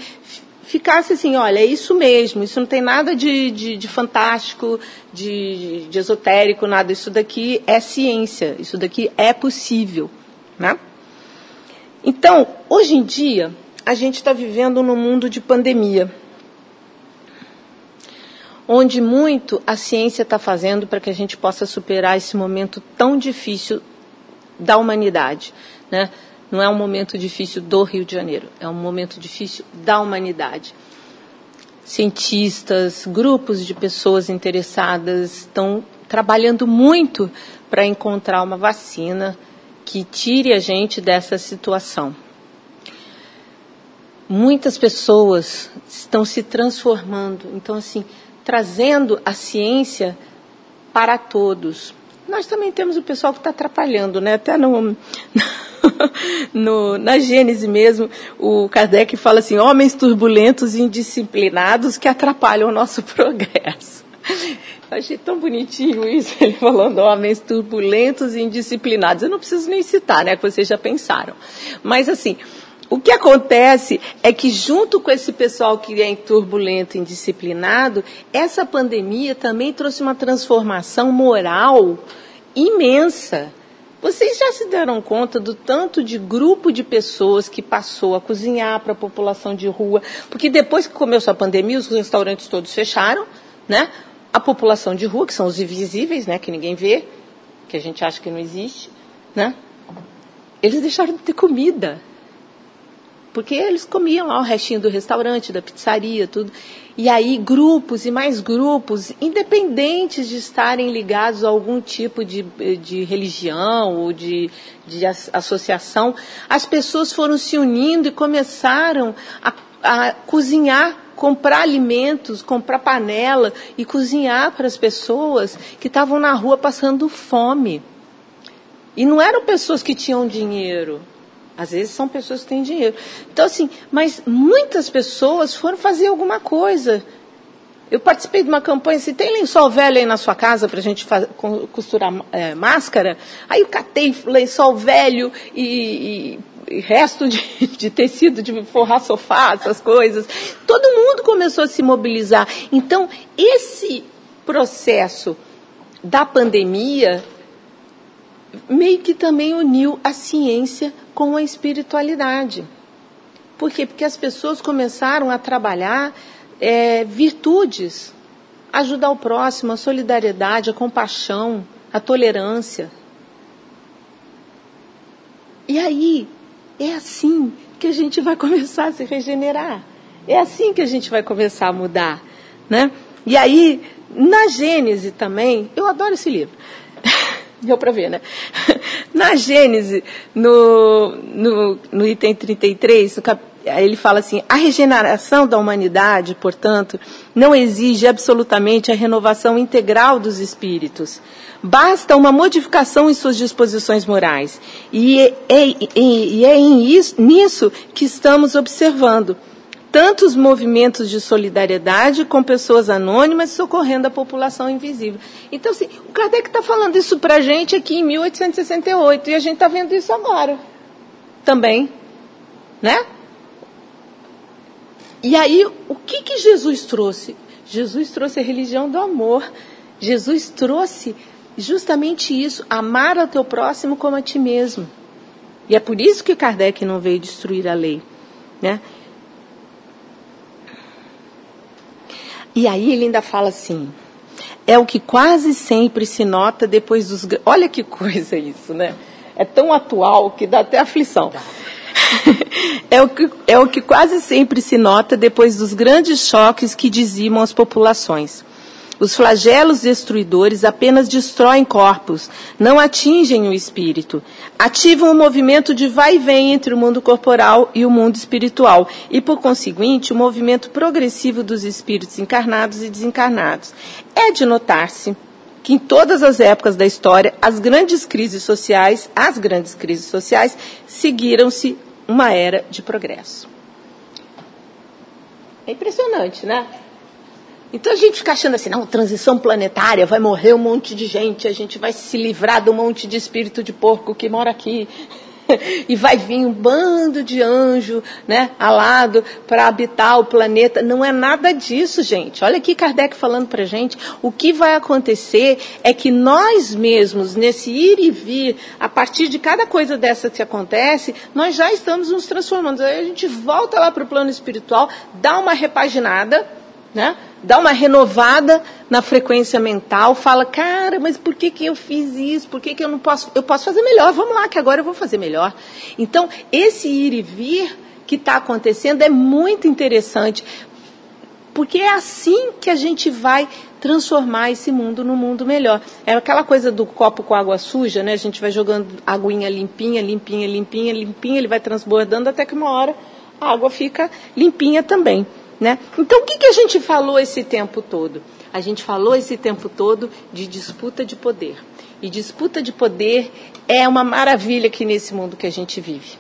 ficasse 0.64 1.14
assim, 1.14 1.36
olha, 1.36 1.60
é 1.60 1.66
isso 1.66 1.94
mesmo, 1.94 2.44
isso 2.44 2.60
não 2.60 2.68
tem 2.68 2.82
nada 2.82 3.16
de, 3.16 3.52
de, 3.52 3.78
de 3.78 3.88
fantástico, 3.88 4.80
de, 5.14 5.88
de, 5.90 6.00
esotérico, 6.00 6.66
nada, 6.66 6.92
isso 6.92 7.10
daqui 7.12 7.62
é 7.68 7.80
ciência, 7.80 8.56
isso 8.60 8.78
daqui 8.78 9.12
é 9.16 9.32
possível. 9.32 10.10
Né? 10.58 10.78
Então, 12.04 12.48
hoje 12.68 12.96
em 12.96 13.04
dia, 13.04 13.54
a 13.86 13.94
gente 13.94 14.16
está 14.16 14.34
vivendo 14.34 14.82
num 14.82 14.96
mundo 14.96 15.30
de 15.30 15.40
pandemia, 15.40 16.12
onde 18.68 19.00
muito 19.00 19.62
a 19.68 19.76
ciência 19.76 20.24
está 20.24 20.40
fazendo 20.40 20.88
para 20.88 21.00
que 21.00 21.10
a 21.10 21.14
gente 21.14 21.38
possa 21.38 21.68
superar 21.68 22.18
esse 22.18 22.36
momento 22.36 22.82
tão 22.98 23.18
difícil 23.18 23.82
da 24.58 24.78
humanidade. 24.78 25.54
Né? 25.92 26.10
Não 26.52 26.62
é 26.62 26.70
um 26.70 26.76
momento 26.76 27.18
difícil 27.18 27.62
do 27.62 27.84
Rio 27.84 28.06
de 28.06 28.14
Janeiro, 28.14 28.48
é 28.60 28.68
um 28.68 28.74
momento 28.74 29.20
difícil 29.20 29.66
da 29.74 30.00
humanidade. 30.00 30.74
cientistas, 31.84 33.06
grupos 33.06 33.64
de 33.64 33.76
pessoas 33.76 34.28
interessadas 34.28 35.38
estão 35.38 35.86
trabalhando 36.10 36.66
muito 36.66 37.30
para 37.70 37.86
encontrar 37.86 38.42
uma 38.42 38.58
vacina 38.58 39.38
que 39.86 40.04
tire 40.04 40.52
a 40.52 40.60
gente 40.60 41.00
dessa 41.00 41.38
situação. 41.38 42.16
Muitas 44.28 44.78
pessoas 44.80 45.70
estão 45.88 46.26
se 46.26 46.42
transformando, 46.42 47.46
então 47.54 47.76
assim, 47.76 48.04
trazendo 48.44 49.22
a 49.24 49.34
ciência 49.34 50.18
para 50.92 51.18
todos. 51.18 51.94
Nós 52.28 52.46
também 52.46 52.72
temos 52.72 52.98
o 52.98 53.02
pessoal 53.02 53.34
que 53.34 53.40
está 53.40 53.52
atrapalhando, 53.52 54.20
né? 54.20 54.34
Até 54.34 54.58
no, 54.58 54.96
no, 56.54 56.98
na 56.98 57.20
Gênese 57.20 57.68
mesmo, 57.68 58.10
o 58.40 58.68
Kardec 58.70 59.16
fala 59.16 59.40
assim: 59.40 59.58
homens 59.58 59.94
turbulentos 59.94 60.76
e 60.76 60.82
indisciplinados 60.82 61.98
que 61.98 62.08
atrapalham 62.08 62.70
o 62.70 62.72
nosso 62.72 63.04
progresso. 63.04 64.04
Eu 64.90 64.98
achei 64.98 65.18
tão 65.18 65.40
bonitinho 65.40 66.08
isso, 66.08 66.36
ele 66.42 66.54
falando 66.54 67.00
homens 67.00 67.40
turbulentos 67.40 68.36
e 68.36 68.42
indisciplinados. 68.42 69.24
Eu 69.24 69.30
não 69.30 69.38
preciso 69.38 69.70
nem 69.70 69.84
citar, 69.84 70.24
né? 70.26 70.36
Que 70.36 70.42
vocês 70.42 70.68
já 70.68 70.78
pensaram. 70.78 71.36
Mas 71.84 72.10
assim, 72.10 72.38
o 72.89 73.00
que 73.00 73.12
acontece 73.12 74.00
é 74.21 74.32
que, 74.32 74.50
junto 74.50 75.00
com 75.00 75.10
esse 75.10 75.32
pessoal 75.32 75.78
que 75.78 76.00
é 76.02 76.15
turbulento 76.15 76.98
indisciplinado, 76.98 78.04
essa 78.32 78.65
pandemia 78.65 79.34
também 79.34 79.74
trouxe 79.74 80.04
uma 80.04 80.13
transformação 80.13 81.12
moral 81.12 81.98
imensa. 82.56 83.52
Vocês 84.02 84.38
já 84.38 84.52
se 84.52 84.67
deram 84.67 85.02
conta 85.02 85.39
do 85.39 85.56
tanto 85.56 86.04
de 86.04 86.19
grupo 86.19 86.71
de 86.71 86.84
pessoas 86.84 87.50
que 87.50 87.62
passou 87.62 88.13
a 88.13 88.21
cozinhar 88.21 88.80
para 88.82 88.91
a 88.91 88.95
população 88.95 89.56
de 89.56 89.67
rua? 89.67 90.04
Porque 90.30 90.48
depois 90.48 90.86
que 90.86 90.93
começou 90.93 91.32
a 91.32 91.36
pandemia, 91.36 91.80
os 91.80 91.88
restaurantes 91.88 92.48
todos 92.48 92.71
fecharam, 92.71 93.26
né? 93.67 93.89
A 94.32 94.39
população 94.39 94.93
de 94.93 95.08
rua, 95.08 95.26
que 95.26 95.34
são 95.34 95.48
os 95.48 95.60
invisíveis, 95.60 96.28
né? 96.28 96.38
Que 96.38 96.52
ninguém 96.52 96.76
vê, 96.76 97.04
que 97.67 97.76
a 97.76 97.82
gente 97.82 98.06
acha 98.06 98.21
que 98.21 98.30
não 98.30 98.38
existe, 98.38 98.91
né? 99.36 99.56
Eles 100.62 100.82
deixaram 100.82 101.13
de 101.13 101.19
ter 101.19 101.34
comida 101.34 102.00
porque 103.36 103.54
eles 103.54 103.84
comiam 103.84 104.28
lá 104.28 104.39
o 104.39 104.43
restinho 104.43 104.80
do 104.80 104.88
restaurante, 104.88 105.52
da 105.52 105.62
pizzaria, 105.62 106.26
tudo. 106.26 106.54
E 106.98 107.10
aí 107.10 107.38
grupos 107.38 108.06
e 108.06 108.10
mais 108.10 108.39
grupos, 108.39 109.12
independentes 109.19 110.30
de 110.30 110.38
estarem 110.38 110.89
ligados 110.89 111.43
a 111.43 111.50
algum 111.50 111.82
tipo 111.82 112.24
de, 112.24 112.43
de 112.82 113.04
religião 113.04 113.98
ou 113.98 114.13
de, 114.13 114.50
de 114.88 115.06
associação, 115.34 116.15
as 116.50 116.65
pessoas 116.65 117.12
foram 117.12 117.38
se 117.38 117.58
unindo 117.58 118.08
e 118.08 118.12
começaram 118.12 119.13
a, 119.43 119.54
a 119.84 120.12
cozinhar 120.13 121.04
comprar 121.17 121.62
alimentos, 121.62 122.41
comprar 122.41 122.80
panela 122.80 123.54
e 123.78 123.84
cozinhar 123.84 124.52
para 124.52 124.67
as 124.67 124.78
pessoas 124.78 125.58
que 125.80 125.88
estavam 125.88 126.19
na 126.19 126.34
rua 126.34 126.58
passando 126.58 127.08
fome. 127.10 127.82
E 128.95 129.06
não 129.06 129.21
eram 129.21 129.43
pessoas 129.43 129.82
que 129.82 129.95
tinham 129.95 130.28
dinheiro, 130.28 131.02
às 131.58 131.72
vezes 131.72 131.94
são 131.94 132.08
pessoas 132.08 132.41
que 132.41 132.48
têm 132.48 132.63
dinheiro. 132.63 132.96
Então, 133.32 133.46
assim, 133.46 133.70
mas 133.91 134.22
muitas 134.26 134.89
pessoas 134.89 135.56
foram 135.56 135.78
fazer 135.78 136.08
alguma 136.08 136.39
coisa. 136.39 137.04
Eu 137.89 138.00
participei 138.00 138.41
de 138.44 138.50
uma 138.50 138.62
campanha, 138.62 139.00
se 139.00 139.13
tem 139.13 139.32
lençol 139.32 139.70
velho 139.70 139.98
aí 139.98 140.06
na 140.06 140.18
sua 140.18 140.36
casa 140.36 140.68
para 140.68 140.80
a 140.80 140.84
gente 140.84 141.08
costurar 141.72 142.13
é, 142.32 142.56
máscara, 142.56 143.18
aí 143.48 143.62
eu 143.62 143.68
catei 143.68 144.13
lençol 144.26 144.76
velho 144.76 145.32
e, 145.54 146.39
e, 146.68 146.76
e 146.76 146.80
resto 146.80 147.28
de, 147.30 147.39
de, 147.78 147.89
tecido 147.89 148.41
de 148.41 148.63
forrar 148.63 149.00
sofá, 149.02 149.54
essas 149.54 149.80
coisas. 149.80 150.28
Todo 150.65 150.84
mundo 150.84 151.24
começou 151.24 151.63
a 151.63 151.68
se 151.68 151.84
mobilizar. 151.84 152.48
Então, 152.72 153.08
esse 153.38 154.04
processo 154.46 155.38
da 156.04 156.26
pandemia 156.26 157.24
meio 158.70 159.00
que 159.00 159.13
também 159.13 159.54
uniu 159.54 160.00
a 160.04 160.13
ciência 160.13 160.94
com 161.13 161.36
a 161.36 161.44
espiritualidade. 161.44 162.65
Por 163.58 163.72
quê? 163.72 163.86
Porque 163.86 164.04
as 164.04 164.18
pessoas 164.18 164.62
começaram 164.62 165.30
a 165.32 165.38
trabalhar 165.38 166.13
é, 166.60 167.04
virtudes, 167.04 168.13
ajudar 168.72 169.10
o 169.10 169.15
próximo, 169.15 169.72
a 169.72 169.78
solidariedade, 169.78 170.70
a 170.70 170.74
compaixão, 170.74 171.65
a 171.91 172.00
tolerância. 172.00 172.91
E 175.68 175.80
aí, 175.80 176.28
é 176.80 176.94
assim 176.94 177.54
que 177.80 177.88
a 177.88 177.91
gente 177.91 178.20
vai 178.22 178.36
começar 178.38 178.88
a 178.88 178.91
se 178.91 179.06
regenerar. 179.06 179.82
É 180.28 180.39
assim 180.39 180.74
que 180.74 180.82
a 180.82 180.86
gente 180.86 181.10
vai 181.10 181.24
começar 181.24 181.68
a 181.68 181.74
mudar, 181.74 182.22
né? 182.70 182.91
E 183.26 183.38
aí, 183.38 183.82
na 184.10 184.48
Gênese 184.48 185.12
também, 185.12 185.70
eu 185.76 185.88
adoro 185.88 186.13
esse 186.13 186.30
livro. 186.30 186.56
Deu 187.65 187.78
para 187.78 187.91
ver, 187.91 188.10
né? 188.10 188.21
Na 189.13 189.36
Gênese, 189.36 190.04
no, 190.34 191.15
no, 191.15 191.80
no 191.91 192.08
item 192.08 192.34
33, 192.36 193.17
no 193.17 193.21
cap, 193.21 193.41
ele 193.65 193.95
fala 193.95 194.19
assim: 194.19 194.43
a 194.47 194.56
regeneração 194.56 195.47
da 195.47 195.58
humanidade, 195.58 196.36
portanto, 196.36 196.99
não 197.34 197.56
exige 197.56 198.08
absolutamente 198.08 198.91
a 198.91 198.95
renovação 198.95 199.58
integral 199.58 200.19
dos 200.19 200.39
espíritos. 200.39 201.21
Basta 201.63 202.15
uma 202.15 202.32
modificação 202.32 203.10
em 203.10 203.13
suas 203.13 203.38
disposições 203.38 204.06
morais. 204.06 204.62
E 204.93 205.19
é, 205.19 205.34
é, 205.49 206.45
é 206.45 206.60
isso, 206.60 207.19
nisso 207.19 207.71
que 207.93 208.06
estamos 208.06 208.54
observando 208.54 209.36
tantos 209.96 210.36
movimentos 210.36 211.10
de 211.10 211.22
solidariedade 211.22 212.26
com 212.26 212.44
pessoas 212.44 212.90
anônimas 212.90 213.52
socorrendo 213.52 214.08
a 214.08 214.12
população 214.12 214.70
invisível. 214.70 215.22
Então, 215.50 215.72
assim, 215.72 215.88
o 216.10 216.12
Kardec 216.12 216.50
está 216.50 216.62
falando 216.62 216.98
isso 216.98 217.18
para 217.18 217.36
a 217.36 217.40
gente 217.40 217.78
aqui 217.78 218.00
em 218.00 218.04
1868 218.04 219.30
e 219.30 219.36
a 219.36 219.40
gente 219.40 219.54
está 219.54 219.70
vendo 219.70 219.96
isso 219.96 220.12
agora 220.12 220.60
também, 221.46 221.90
né? 222.82 223.06
E 225.24 225.34
aí, 225.34 225.66
o 225.88 225.96
que, 225.96 226.24
que 226.24 226.40
Jesus 226.40 226.84
trouxe? 226.84 227.34
Jesus 227.66 228.12
trouxe 228.12 228.42
a 228.42 228.44
religião 228.44 228.90
do 228.90 229.00
amor. 229.00 229.50
Jesus 229.98 230.50
trouxe 230.50 231.16
justamente 231.58 232.34
isso, 232.34 232.66
amar 232.70 233.18
ao 233.18 233.30
teu 233.30 233.46
próximo 233.46 233.96
como 233.96 234.18
a 234.18 234.22
ti 234.22 234.38
mesmo. 234.38 234.90
E 235.70 235.76
é 235.76 235.80
por 235.80 236.02
isso 236.02 236.22
que 236.22 236.36
Kardec 236.36 236.84
não 236.84 237.00
veio 237.00 237.18
destruir 237.18 237.66
a 237.66 237.74
lei, 237.74 238.02
né? 238.62 238.82
E 242.56 242.68
aí 242.68 242.94
ele 242.94 243.06
ainda 243.06 243.22
fala 243.22 243.50
assim: 243.50 243.91
é 244.65 244.80
o 244.80 244.86
que 244.86 245.00
quase 245.00 245.54
sempre 245.54 246.06
se 246.06 246.24
nota 246.24 246.65
depois 246.65 247.10
dos. 247.10 247.28
Olha 247.46 247.68
que 247.68 247.84
coisa 247.84 248.38
isso, 248.38 248.74
né? 248.74 248.96
É 249.36 249.44
tão 249.44 249.74
atual 249.74 250.32
que 250.32 250.48
dá 250.48 250.62
até 250.62 250.80
aflição. 250.80 251.32
é, 252.89 253.02
o 253.02 253.10
que, 253.10 253.30
é 253.48 253.60
o 253.60 253.68
que 253.68 253.82
quase 253.82 254.22
sempre 254.22 254.62
se 254.62 254.78
nota 254.78 255.18
depois 255.18 255.58
dos 255.58 255.74
grandes 255.74 256.28
choques 256.28 256.74
que 256.74 256.89
dizimam 256.89 257.44
as 257.44 257.52
populações. 257.52 258.46
Os 258.98 259.14
flagelos 259.14 259.82
destruidores 259.82 260.64
apenas 260.64 261.10
destroem 261.10 261.66
corpos, 261.66 262.30
não 262.58 262.80
atingem 262.80 263.48
o 263.48 263.54
espírito. 263.54 264.24
Ativam 264.58 265.12
o 265.12 265.16
movimento 265.16 265.76
de 265.76 265.88
vai 265.88 266.16
e 266.16 266.20
vem 266.20 266.54
entre 266.54 266.74
o 266.74 266.78
mundo 266.78 267.02
corporal 267.02 267.70
e 267.76 267.86
o 267.86 267.90
mundo 267.90 268.16
espiritual, 268.16 268.88
e, 269.12 269.20
por 269.20 269.42
conseguinte, 269.42 270.14
o 270.14 270.16
movimento 270.16 270.70
progressivo 270.70 271.44
dos 271.44 271.66
espíritos 271.66 272.18
encarnados 272.20 272.82
e 272.82 272.90
desencarnados. 272.90 273.74
É 274.16 274.32
de 274.32 274.46
notar-se 274.46 275.16
que 275.62 275.74
em 275.74 275.80
todas 275.80 276.24
as 276.24 276.40
épocas 276.40 276.76
da 276.78 276.86
história, 276.86 277.34
as 277.42 277.60
grandes 277.60 278.06
crises 278.06 278.44
sociais, 278.44 279.10
as 279.14 279.38
grandes 279.38 279.74
crises 279.74 280.06
sociais, 280.06 280.58
seguiram-se 280.88 281.78
uma 282.08 282.32
era 282.32 282.64
de 282.70 282.82
progresso. 282.82 283.50
É 285.68 285.72
impressionante, 285.72 286.46
né? 286.46 286.66
Então 287.76 287.92
a 287.92 287.96
gente 287.98 288.20
fica 288.20 288.32
achando 288.32 288.56
assim, 288.56 288.70
não, 288.70 288.86
transição 288.86 289.38
planetária, 289.38 290.06
vai 290.06 290.18
morrer 290.18 290.54
um 290.54 290.58
monte 290.58 290.96
de 290.96 291.08
gente, 291.08 291.46
a 291.46 291.52
gente 291.52 291.78
vai 291.78 291.92
se 291.92 292.16
livrar 292.16 292.64
do 292.64 292.74
monte 292.74 293.06
de 293.06 293.18
espírito 293.18 293.62
de 293.62 293.74
porco 293.74 294.16
que 294.16 294.30
mora 294.30 294.50
aqui. 294.50 294.88
e 295.90 295.94
vai 295.94 296.16
vir 296.16 296.46
um 296.46 296.54
bando 296.54 297.22
de 297.22 297.42
anjo, 297.42 298.02
né, 298.26 298.52
alado 298.58 299.26
para 299.46 299.68
habitar 299.68 300.18
o 300.18 300.24
planeta. 300.24 300.82
Não 300.82 301.04
é 301.04 301.12
nada 301.12 301.52
disso, 301.52 302.02
gente. 302.02 302.46
Olha 302.46 302.58
aqui 302.58 302.74
Kardec 302.74 303.14
falando 303.14 303.50
para 303.50 303.66
gente. 303.66 303.98
O 304.22 304.32
que 304.32 304.54
vai 304.54 304.76
acontecer 304.76 305.60
é 305.84 305.94
que 305.94 306.10
nós 306.10 306.74
mesmos, 306.74 307.36
nesse 307.36 307.72
ir 307.72 308.00
e 308.00 308.10
vir, 308.10 308.56
a 308.80 308.88
partir 308.88 309.28
de 309.28 309.38
cada 309.38 309.66
coisa 309.66 309.98
dessa 309.98 310.30
que 310.30 310.42
acontece, 310.42 311.14
nós 311.36 311.56
já 311.56 311.74
estamos 311.74 312.10
nos 312.10 312.26
transformando. 312.26 312.82
Aí 312.82 313.02
a 313.02 313.04
gente 313.04 313.28
volta 313.28 313.78
lá 313.82 313.92
para 313.92 314.06
o 314.06 314.08
plano 314.08 314.30
espiritual, 314.30 314.90
dá 315.16 315.38
uma 315.38 315.54
repaginada, 315.54 316.48
né? 316.94 317.18
Dá 317.43 317.58
uma 317.58 317.71
renovada 317.71 318.62
na 318.89 319.02
frequência 319.02 319.60
mental, 319.60 320.15
fala, 320.15 320.45
cara, 320.45 321.00
mas 321.00 321.17
por 321.17 321.36
que, 321.36 321.50
que 321.52 321.65
eu 321.65 321.76
fiz 321.76 322.15
isso? 322.15 322.48
Por 322.48 322.60
que, 322.60 322.76
que 322.76 322.84
eu 322.84 322.88
não 322.88 323.00
posso? 323.00 323.32
Eu 323.36 323.43
posso 323.43 323.65
fazer 323.65 323.82
melhor, 323.82 324.13
vamos 324.13 324.36
lá, 324.36 324.48
que 324.48 324.60
agora 324.60 324.82
eu 324.82 324.86
vou 324.86 324.93
fazer 324.93 325.17
melhor. 325.17 325.54
Então, 325.98 326.30
esse 326.52 326.88
ir 326.88 327.13
e 327.13 327.21
vir 327.21 327.78
que 328.06 328.15
está 328.15 328.36
acontecendo 328.38 329.02
é 329.02 329.10
muito 329.10 329.67
interessante. 329.67 330.43
Porque 331.54 331.78
é 331.78 331.93
assim 331.93 332.52
que 332.60 332.69
a 332.69 332.76
gente 332.76 333.10
vai 333.10 333.48
transformar 333.80 334.52
esse 334.52 334.71
mundo 334.71 335.06
num 335.06 335.15
mundo 335.15 335.45
melhor. 335.45 335.80
É 336.06 336.13
aquela 336.13 336.43
coisa 336.43 336.71
do 336.71 336.86
copo 336.86 337.24
com 337.24 337.34
água 337.34 337.58
suja, 337.58 338.04
né? 338.04 338.13
A 338.13 338.17
gente 338.17 338.41
vai 338.41 338.52
jogando 338.52 338.88
aguinha 339.08 339.50
limpinha, 339.50 340.02
limpinha, 340.02 340.48
limpinha, 340.48 340.93
limpinha, 340.93 341.38
ele 341.38 341.48
vai 341.48 341.60
transbordando 341.60 342.28
até 342.28 342.45
que 342.45 342.54
uma 342.54 342.69
hora 342.69 342.95
a 343.39 343.52
água 343.52 343.69
fica 343.69 344.10
limpinha 344.36 344.82
também, 344.82 345.26
né? 345.60 345.80
Então, 345.98 346.22
o 346.22 346.26
que, 346.26 346.38
que 346.38 346.46
a 346.46 346.52
gente 346.52 346.80
falou 346.80 347.18
esse 347.20 347.44
tempo 347.44 347.82
todo? 347.82 348.22
A 348.52 348.62
gente 348.62 348.84
falou 348.84 349.15
esse 349.15 349.38
tempo 349.38 349.70
todo 349.70 350.10
de 350.32 350.48
disputa 350.48 351.06
de 351.06 351.15
poder. 351.15 351.58
E 352.02 352.10
disputa 352.10 352.62
de 352.62 352.72
poder 352.72 353.32
é 353.68 353.88
uma 353.88 354.04
maravilha 354.04 354.68
aqui 354.68 354.86
nesse 354.86 355.13
mundo 355.13 355.38
que 355.38 355.48
a 355.48 355.52
gente 355.52 355.80
vive. 355.80 356.18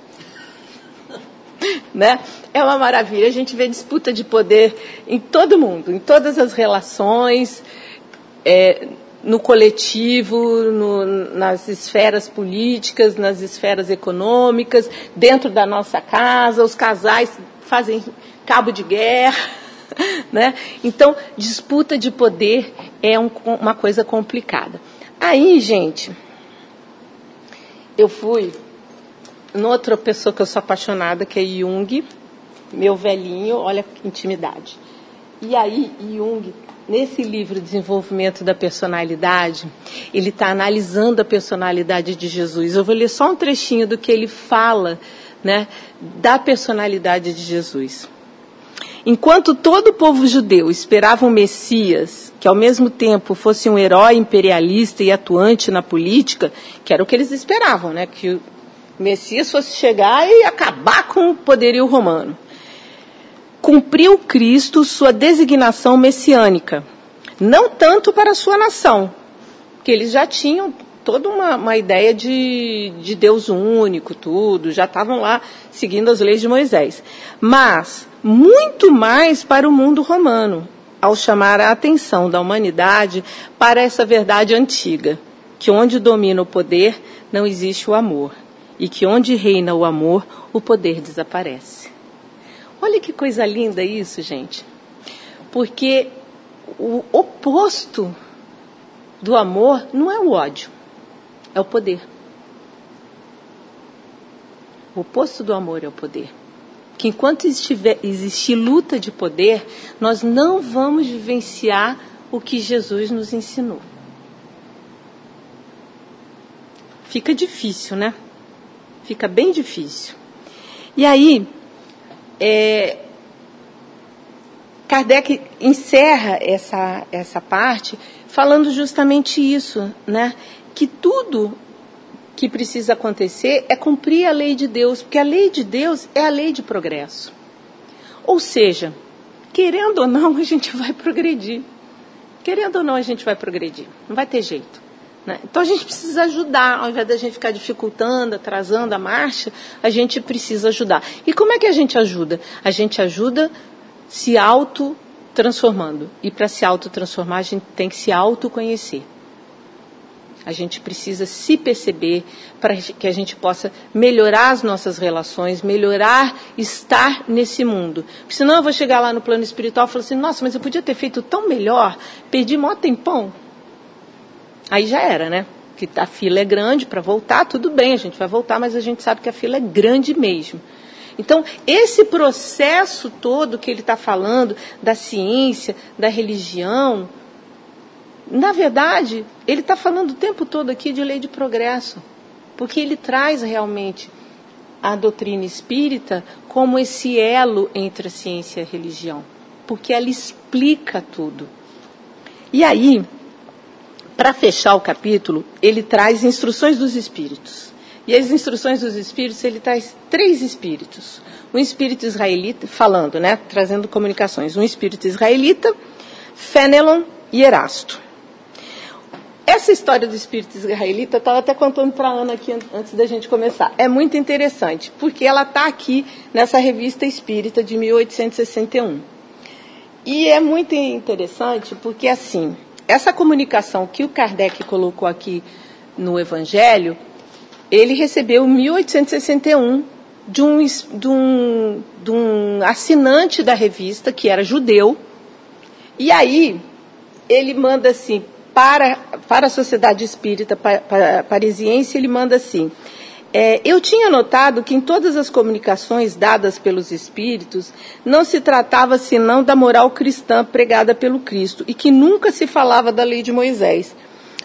né? 1.93 2.19
É 2.53 2.63
uma 2.63 2.77
maravilha. 2.77 3.27
A 3.27 3.31
gente 3.31 3.55
vê 3.55 3.67
disputa 3.67 4.11
de 4.11 4.23
poder 4.23 4.75
em 5.07 5.19
todo 5.19 5.57
mundo, 5.57 5.91
em 5.91 5.99
todas 5.99 6.37
as 6.39 6.53
relações, 6.53 7.61
é, 8.43 8.87
no 9.23 9.39
coletivo, 9.39 10.63
no, 10.71 11.05
nas 11.33 11.67
esferas 11.67 12.29
políticas, 12.29 13.15
nas 13.15 13.41
esferas 13.41 13.89
econômicas, 13.89 14.89
dentro 15.15 15.49
da 15.49 15.65
nossa 15.65 15.99
casa. 15.99 16.63
Os 16.63 16.75
casais 16.75 17.37
fazem 17.61 18.03
cabo 18.45 18.71
de 18.71 18.83
guerra. 18.83 19.37
Né? 20.33 20.55
Então, 20.83 21.15
disputa 21.37 21.97
de 21.97 22.11
poder 22.11 22.73
é 23.01 23.17
um, 23.17 23.29
uma 23.45 23.73
coisa 23.73 24.03
complicada. 24.03 24.81
Aí, 25.21 25.59
gente, 25.59 26.11
eu 27.97 28.09
fui 28.09 28.51
noutra 29.53 29.95
pessoa 29.95 30.33
que 30.33 30.41
eu 30.41 30.45
sou 30.45 30.59
apaixonada, 30.59 31.23
que 31.23 31.39
é 31.39 31.45
Jung, 31.45 32.03
meu 32.73 32.95
velhinho, 32.95 33.57
olha 33.57 33.83
que 33.83 34.05
intimidade. 34.05 34.77
E 35.41 35.55
aí, 35.55 35.91
Jung, 36.01 36.53
nesse 36.87 37.23
livro 37.23 37.59
Desenvolvimento 37.59 38.43
da 38.43 38.53
Personalidade, 38.53 39.67
ele 40.13 40.29
está 40.29 40.47
analisando 40.47 41.21
a 41.21 41.25
personalidade 41.25 42.15
de 42.15 42.27
Jesus. 42.27 42.75
Eu 42.75 42.83
vou 42.83 42.95
ler 42.95 43.09
só 43.09 43.31
um 43.31 43.35
trechinho 43.35 43.87
do 43.87 43.97
que 43.97 44.11
ele 44.11 44.27
fala 44.27 44.99
né, 45.43 45.67
da 46.01 46.37
personalidade 46.37 47.33
de 47.33 47.41
Jesus. 47.41 48.09
Enquanto 49.05 49.53
todo 49.53 49.89
o 49.89 49.93
povo 49.93 50.25
judeu 50.25 50.71
esperava 50.71 51.25
um 51.25 51.29
Messias 51.29 52.33
que 52.39 52.47
ao 52.47 52.55
mesmo 52.55 52.89
tempo 52.89 53.35
fosse 53.35 53.69
um 53.69 53.77
herói 53.77 54.15
imperialista 54.15 55.03
e 55.03 55.11
atuante 55.11 55.69
na 55.69 55.83
política, 55.83 56.51
que 56.83 56.93
era 56.93 57.03
o 57.03 57.05
que 57.05 57.15
eles 57.15 57.31
esperavam, 57.31 57.93
né? 57.93 58.07
Que 58.07 58.31
o 58.31 58.41
Messias 58.97 59.51
fosse 59.51 59.75
chegar 59.75 60.27
e 60.27 60.43
acabar 60.43 61.07
com 61.07 61.31
o 61.31 61.35
poderio 61.35 61.85
romano. 61.85 62.35
Cumpriu 63.61 64.17
Cristo 64.17 64.83
sua 64.83 65.11
designação 65.11 65.97
messiânica, 65.97 66.83
não 67.39 67.69
tanto 67.69 68.11
para 68.11 68.31
a 68.31 68.35
sua 68.35 68.57
nação, 68.57 69.13
que 69.83 69.91
eles 69.91 70.11
já 70.11 70.25
tinham 70.25 70.73
toda 71.03 71.29
uma, 71.29 71.55
uma 71.55 71.77
ideia 71.77 72.13
de, 72.13 72.91
de 72.99 73.15
Deus 73.15 73.49
único, 73.49 74.15
tudo, 74.15 74.71
já 74.71 74.85
estavam 74.85 75.21
lá 75.21 75.41
seguindo 75.71 76.09
as 76.09 76.19
leis 76.19 76.41
de 76.41 76.47
Moisés. 76.47 77.03
Mas 77.39 78.07
muito 78.27 78.91
mais 78.91 79.43
para 79.43 79.69
o 79.69 79.71
mundo 79.71 80.01
romano, 80.01 80.67
ao 80.99 81.15
chamar 81.15 81.61
a 81.61 81.69
atenção 81.69 82.27
da 82.27 82.41
humanidade 82.41 83.23
para 83.59 83.79
essa 83.79 84.03
verdade 84.03 84.55
antiga, 84.55 85.19
que 85.59 85.69
onde 85.69 85.99
domina 85.99 86.41
o 86.41 86.45
poder 86.45 86.99
não 87.31 87.45
existe 87.45 87.87
o 87.87 87.93
amor, 87.93 88.33
e 88.79 88.89
que 88.89 89.05
onde 89.05 89.35
reina 89.35 89.75
o 89.75 89.85
amor, 89.85 90.25
o 90.51 90.59
poder 90.59 91.01
desaparece. 91.01 91.87
Olha 92.81 92.99
que 92.99 93.13
coisa 93.13 93.45
linda 93.45 93.83
isso, 93.83 94.23
gente. 94.23 94.65
Porque 95.51 96.07
o 96.79 97.05
oposto 97.11 98.13
do 99.21 99.35
amor 99.35 99.85
não 99.93 100.11
é 100.11 100.17
o 100.17 100.31
ódio, 100.31 100.71
é 101.53 101.61
o 101.61 101.65
poder. 101.65 102.01
O 104.95 105.01
oposto 105.01 105.43
do 105.43 105.53
amor 105.53 105.83
é 105.83 105.87
o 105.87 105.91
poder 105.91 106.31
que 106.97 107.07
enquanto 107.07 107.47
estiver, 107.47 107.99
existir 108.03 108.55
luta 108.55 108.99
de 108.99 109.11
poder, 109.11 109.65
nós 109.99 110.23
não 110.23 110.61
vamos 110.61 111.07
vivenciar 111.07 111.99
o 112.31 112.39
que 112.39 112.59
Jesus 112.59 113.11
nos 113.11 113.33
ensinou. 113.33 113.81
Fica 117.05 117.33
difícil, 117.33 117.95
né? 117.95 118.13
Fica 119.03 119.27
bem 119.27 119.51
difícil. 119.51 120.15
E 120.97 121.05
aí, 121.05 121.47
é, 122.39 122.97
Kardec 124.87 125.41
encerra 125.59 126.37
essa, 126.41 127.05
essa 127.11 127.41
parte 127.41 127.97
falando 128.27 128.71
justamente 128.71 129.41
isso, 129.41 129.93
né? 130.05 130.33
Que 130.73 130.87
tudo 130.87 131.57
que 132.35 132.49
precisa 132.49 132.93
acontecer 132.93 133.65
é 133.69 133.75
cumprir 133.75 134.25
a 134.25 134.31
lei 134.31 134.55
de 134.55 134.67
Deus, 134.67 135.01
porque 135.01 135.17
a 135.17 135.23
lei 135.23 135.49
de 135.49 135.63
Deus 135.63 136.07
é 136.13 136.25
a 136.25 136.29
lei 136.29 136.51
de 136.51 136.61
progresso. 136.61 137.31
Ou 138.25 138.39
seja, 138.39 138.93
querendo 139.53 139.99
ou 139.99 140.07
não, 140.07 140.35
a 140.37 140.43
gente 140.43 140.75
vai 140.75 140.93
progredir. 140.93 141.61
Querendo 142.43 142.77
ou 142.77 142.83
não, 142.83 142.95
a 142.95 143.01
gente 143.01 143.23
vai 143.23 143.35
progredir. 143.35 143.85
Não 144.07 144.15
vai 144.15 144.25
ter 144.25 144.41
jeito. 144.41 144.81
Né? 145.25 145.39
Então 145.43 145.61
a 145.61 145.65
gente 145.65 145.83
precisa 145.83 146.23
ajudar, 146.23 146.79
ao 146.79 146.89
invés 146.89 147.07
da 147.07 147.17
gente 147.17 147.33
ficar 147.33 147.51
dificultando, 147.51 148.35
atrasando 148.35 148.93
a 148.93 148.99
marcha, 148.99 149.51
a 149.81 149.89
gente 149.89 150.21
precisa 150.21 150.67
ajudar. 150.67 151.03
E 151.25 151.33
como 151.33 151.51
é 151.51 151.57
que 151.57 151.65
a 151.65 151.71
gente 151.71 151.97
ajuda? 151.97 152.39
A 152.63 152.69
gente 152.69 153.01
ajuda 153.01 153.49
se 154.07 154.37
auto 154.37 154.95
transformando. 155.33 156.09
E 156.21 156.29
para 156.29 156.47
se 156.47 156.63
auto 156.63 156.89
transformar, 156.89 157.37
a 157.37 157.41
gente 157.41 157.63
tem 157.75 157.89
que 157.89 157.95
se 157.95 158.11
autoconhecer. 158.11 159.01
A 160.45 160.51
gente 160.51 160.79
precisa 160.79 161.25
se 161.25 161.57
perceber 161.57 162.23
para 162.61 162.75
que 162.75 163.07
a 163.07 163.11
gente 163.11 163.35
possa 163.35 163.71
melhorar 163.93 164.51
as 164.51 164.61
nossas 164.61 164.99
relações, 164.99 165.63
melhorar 165.63 166.37
estar 166.55 167.23
nesse 167.27 167.65
mundo. 167.65 168.05
Porque 168.19 168.35
senão 168.35 168.57
eu 168.57 168.63
vou 168.63 168.71
chegar 168.71 168.99
lá 168.99 169.11
no 169.11 169.21
plano 169.21 169.43
espiritual 169.43 169.87
e 169.87 169.89
falar 169.89 170.03
assim, 170.03 170.15
nossa, 170.15 170.45
mas 170.45 170.53
eu 170.53 170.61
podia 170.61 170.83
ter 170.83 170.93
feito 170.93 171.23
tão 171.23 171.49
melhor, 171.49 171.97
perdi 172.29 172.57
mó 172.57 172.75
tempão. 172.75 173.33
Aí 174.69 174.85
já 174.85 175.01
era, 175.01 175.29
né? 175.29 175.47
Que 175.75 175.89
a 175.95 176.05
fila 176.05 176.39
é 176.39 176.45
grande 176.45 176.85
para 176.85 177.01
voltar, 177.01 177.45
tudo 177.45 177.71
bem, 177.71 177.93
a 177.93 177.97
gente 177.97 178.17
vai 178.17 178.27
voltar, 178.27 178.59
mas 178.59 178.75
a 178.75 178.79
gente 178.79 179.01
sabe 179.01 179.21
que 179.21 179.29
a 179.29 179.33
fila 179.33 179.57
é 179.57 179.59
grande 179.59 180.17
mesmo. 180.17 180.61
Então, 181.17 181.43
esse 181.65 182.05
processo 182.05 183.09
todo 183.09 183.57
que 183.57 183.71
ele 183.71 183.79
está 183.79 183.95
falando, 183.95 184.55
da 184.81 184.93
ciência, 184.93 185.75
da 185.97 186.07
religião, 186.07 187.09
na 188.29 188.51
verdade, 188.51 189.25
ele 189.47 189.61
está 189.61 189.75
falando 189.75 190.11
o 190.11 190.15
tempo 190.15 190.45
todo 190.45 190.69
aqui 190.69 190.91
de 190.91 191.03
lei 191.03 191.19
de 191.19 191.27
progresso, 191.27 192.01
porque 192.57 192.79
ele 192.79 192.97
traz 192.97 193.41
realmente 193.41 194.09
a 194.81 194.95
doutrina 194.95 195.45
espírita 195.45 196.23
como 196.47 196.79
esse 196.79 197.19
elo 197.19 197.69
entre 197.73 198.07
a 198.07 198.11
ciência 198.11 198.59
e 198.59 198.63
a 198.63 198.67
religião, 198.67 199.23
porque 199.67 199.93
ela 199.93 200.09
explica 200.09 201.01
tudo. 201.01 201.47
E 202.51 202.63
aí, 202.63 203.03
para 204.15 204.33
fechar 204.33 204.75
o 204.75 204.81
capítulo, 204.81 205.45
ele 205.61 205.83
traz 205.83 206.23
instruções 206.23 206.77
dos 206.77 206.95
espíritos. 206.95 207.73
E 208.07 208.15
as 208.15 208.29
instruções 208.31 208.81
dos 208.81 208.95
espíritos, 208.95 209.43
ele 209.43 209.59
traz 209.59 209.95
três 210.09 210.41
espíritos. 210.41 211.21
Um 211.53 211.57
espírito 211.57 212.05
israelita, 212.05 212.67
falando, 212.67 213.19
né, 213.19 213.39
trazendo 213.49 213.87
comunicações. 213.87 214.55
Um 214.55 214.63
espírito 214.63 215.07
israelita, 215.07 215.73
Fenelon 216.35 217.03
e 217.31 217.43
Erasto. 217.43 218.04
Essa 219.47 219.71
história 219.71 220.07
do 220.07 220.15
espírito 220.15 220.57
israelita, 220.57 221.17
eu 221.17 221.19
estava 221.19 221.39
até 221.39 221.53
contando 221.53 221.93
para 221.93 222.07
a 222.07 222.11
Ana 222.11 222.33
aqui 222.33 222.51
antes 222.73 222.93
da 222.93 223.05
gente 223.05 223.29
começar. 223.29 223.73
É 223.77 223.87
muito 223.87 224.17
interessante, 224.17 224.91
porque 224.99 225.23
ela 225.23 225.43
está 225.43 225.67
aqui 225.67 226.05
nessa 226.33 226.57
revista 226.57 227.05
espírita 227.05 227.63
de 227.63 227.77
1861. 227.77 228.99
E 230.03 230.27
é 230.27 230.39
muito 230.39 230.73
interessante 230.73 231.75
porque, 231.75 232.07
assim, 232.07 232.57
essa 232.87 233.13
comunicação 233.13 233.87
que 233.87 234.03
o 234.03 234.09
Kardec 234.09 234.63
colocou 234.63 235.07
aqui 235.07 235.43
no 235.97 236.19
Evangelho, 236.19 236.97
ele 237.71 237.93
recebeu 237.93 238.45
em 238.45 238.49
1861 238.49 239.83
de 240.27 240.41
um, 240.41 240.65
de, 240.65 241.07
um, 241.07 241.83
de 242.03 242.11
um 242.11 242.59
assinante 242.63 243.43
da 243.43 243.53
revista, 243.53 244.11
que 244.11 244.27
era 244.27 244.43
judeu, 244.43 244.97
e 245.97 246.11
aí 246.11 246.59
ele 247.29 247.53
manda 247.53 247.89
assim, 247.89 248.23
para, 248.55 248.97
para 249.27 249.47
a 249.47 249.49
Sociedade 249.49 250.05
Espírita 250.05 250.57
Parisiense, 251.27 251.97
ele 251.97 252.07
manda 252.07 252.37
assim: 252.37 252.71
é, 253.33 253.59
Eu 253.65 253.81
tinha 253.81 254.09
notado 254.09 254.63
que 254.63 254.73
em 254.73 254.79
todas 254.79 255.17
as 255.17 255.29
comunicações 255.29 256.15
dadas 256.15 256.57
pelos 256.57 256.89
espíritos 256.89 257.73
não 258.05 258.23
se 258.23 258.39
tratava 258.39 258.97
senão 258.97 259.43
da 259.43 259.57
moral 259.57 259.91
cristã 259.91 260.45
pregada 260.45 260.95
pelo 260.95 261.19
Cristo 261.19 261.65
e 261.67 261.73
que 261.73 261.91
nunca 261.91 262.31
se 262.31 262.47
falava 262.47 262.93
da 262.93 263.03
lei 263.03 263.21
de 263.21 263.33
Moisés. 263.33 263.93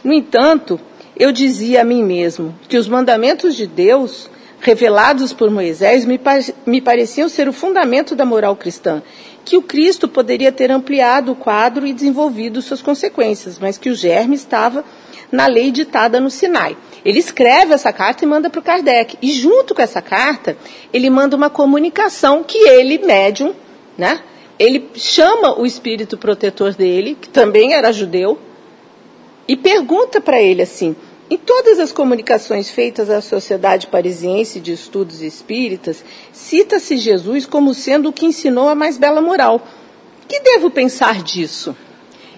No 0.03 0.13
entanto, 0.13 0.81
eu 1.17 1.31
dizia 1.31 1.83
a 1.83 1.85
mim 1.85 2.03
mesmo 2.03 2.53
que 2.69 2.77
os 2.77 2.89
mandamentos 2.89 3.55
de 3.55 3.67
Deus 3.67 4.29
revelados 4.61 5.33
por 5.33 5.51
Moisés 5.51 6.05
me, 6.05 6.21
me 6.67 6.81
pareciam 6.81 7.29
ser 7.29 7.49
o 7.49 7.53
fundamento 7.53 8.15
da 8.17 8.25
moral 8.25 8.57
cristã, 8.57 9.03
que 9.51 9.57
o 9.57 9.63
Cristo 9.63 10.07
poderia 10.07 10.53
ter 10.53 10.71
ampliado 10.71 11.33
o 11.33 11.35
quadro 11.35 11.85
e 11.85 11.93
desenvolvido 11.93 12.63
suas 12.63 12.81
consequências, 12.81 13.59
mas 13.59 13.77
que 13.77 13.91
o 13.91 13.97
germe 13.97 14.37
estava 14.37 14.85
na 15.33 15.49
lei 15.49 15.73
ditada 15.73 16.21
no 16.21 16.31
Sinai. 16.31 16.77
Ele 17.05 17.19
escreve 17.19 17.75
essa 17.75 17.93
carta 17.93 18.25
e 18.25 18.29
manda 18.29 18.49
para 18.49 18.61
o 18.61 18.63
Kardec. 18.63 19.19
E 19.21 19.33
junto 19.33 19.75
com 19.75 19.83
essa 19.83 20.01
carta, 20.01 20.57
ele 20.93 21.11
manda 21.11 21.37
uma 21.37 21.51
comunicação 21.51 22.45
que 22.45 22.59
ele, 22.59 22.99
médium, 22.99 23.53
né? 23.99 24.21
Ele 24.57 24.89
chama 24.95 25.59
o 25.59 25.67
espírito 25.67 26.17
protetor 26.17 26.73
dele, 26.73 27.19
que 27.21 27.29
também 27.29 27.75
era 27.75 27.93
judeu, 27.93 28.39
e 29.49 29.57
pergunta 29.57 30.21
para 30.21 30.41
ele 30.41 30.63
assim: 30.63 30.95
em 31.31 31.37
todas 31.37 31.79
as 31.79 31.93
comunicações 31.93 32.69
feitas 32.69 33.09
à 33.09 33.21
Sociedade 33.21 33.87
Parisiense 33.87 34.61
de 34.61 34.73
Estudos 34.73 35.23
Espíritas, 35.23 36.05
cita-se 36.33 36.97
Jesus 36.97 37.47
como 37.47 37.73
sendo 37.73 38.09
o 38.09 38.13
que 38.13 38.27
ensinou 38.27 38.69
a 38.69 38.75
mais 38.75 38.99
bela 38.99 39.21
moral. 39.21 39.65
Que 40.27 40.41
devo 40.41 40.71
pensar 40.71 41.23
disso? 41.23 41.77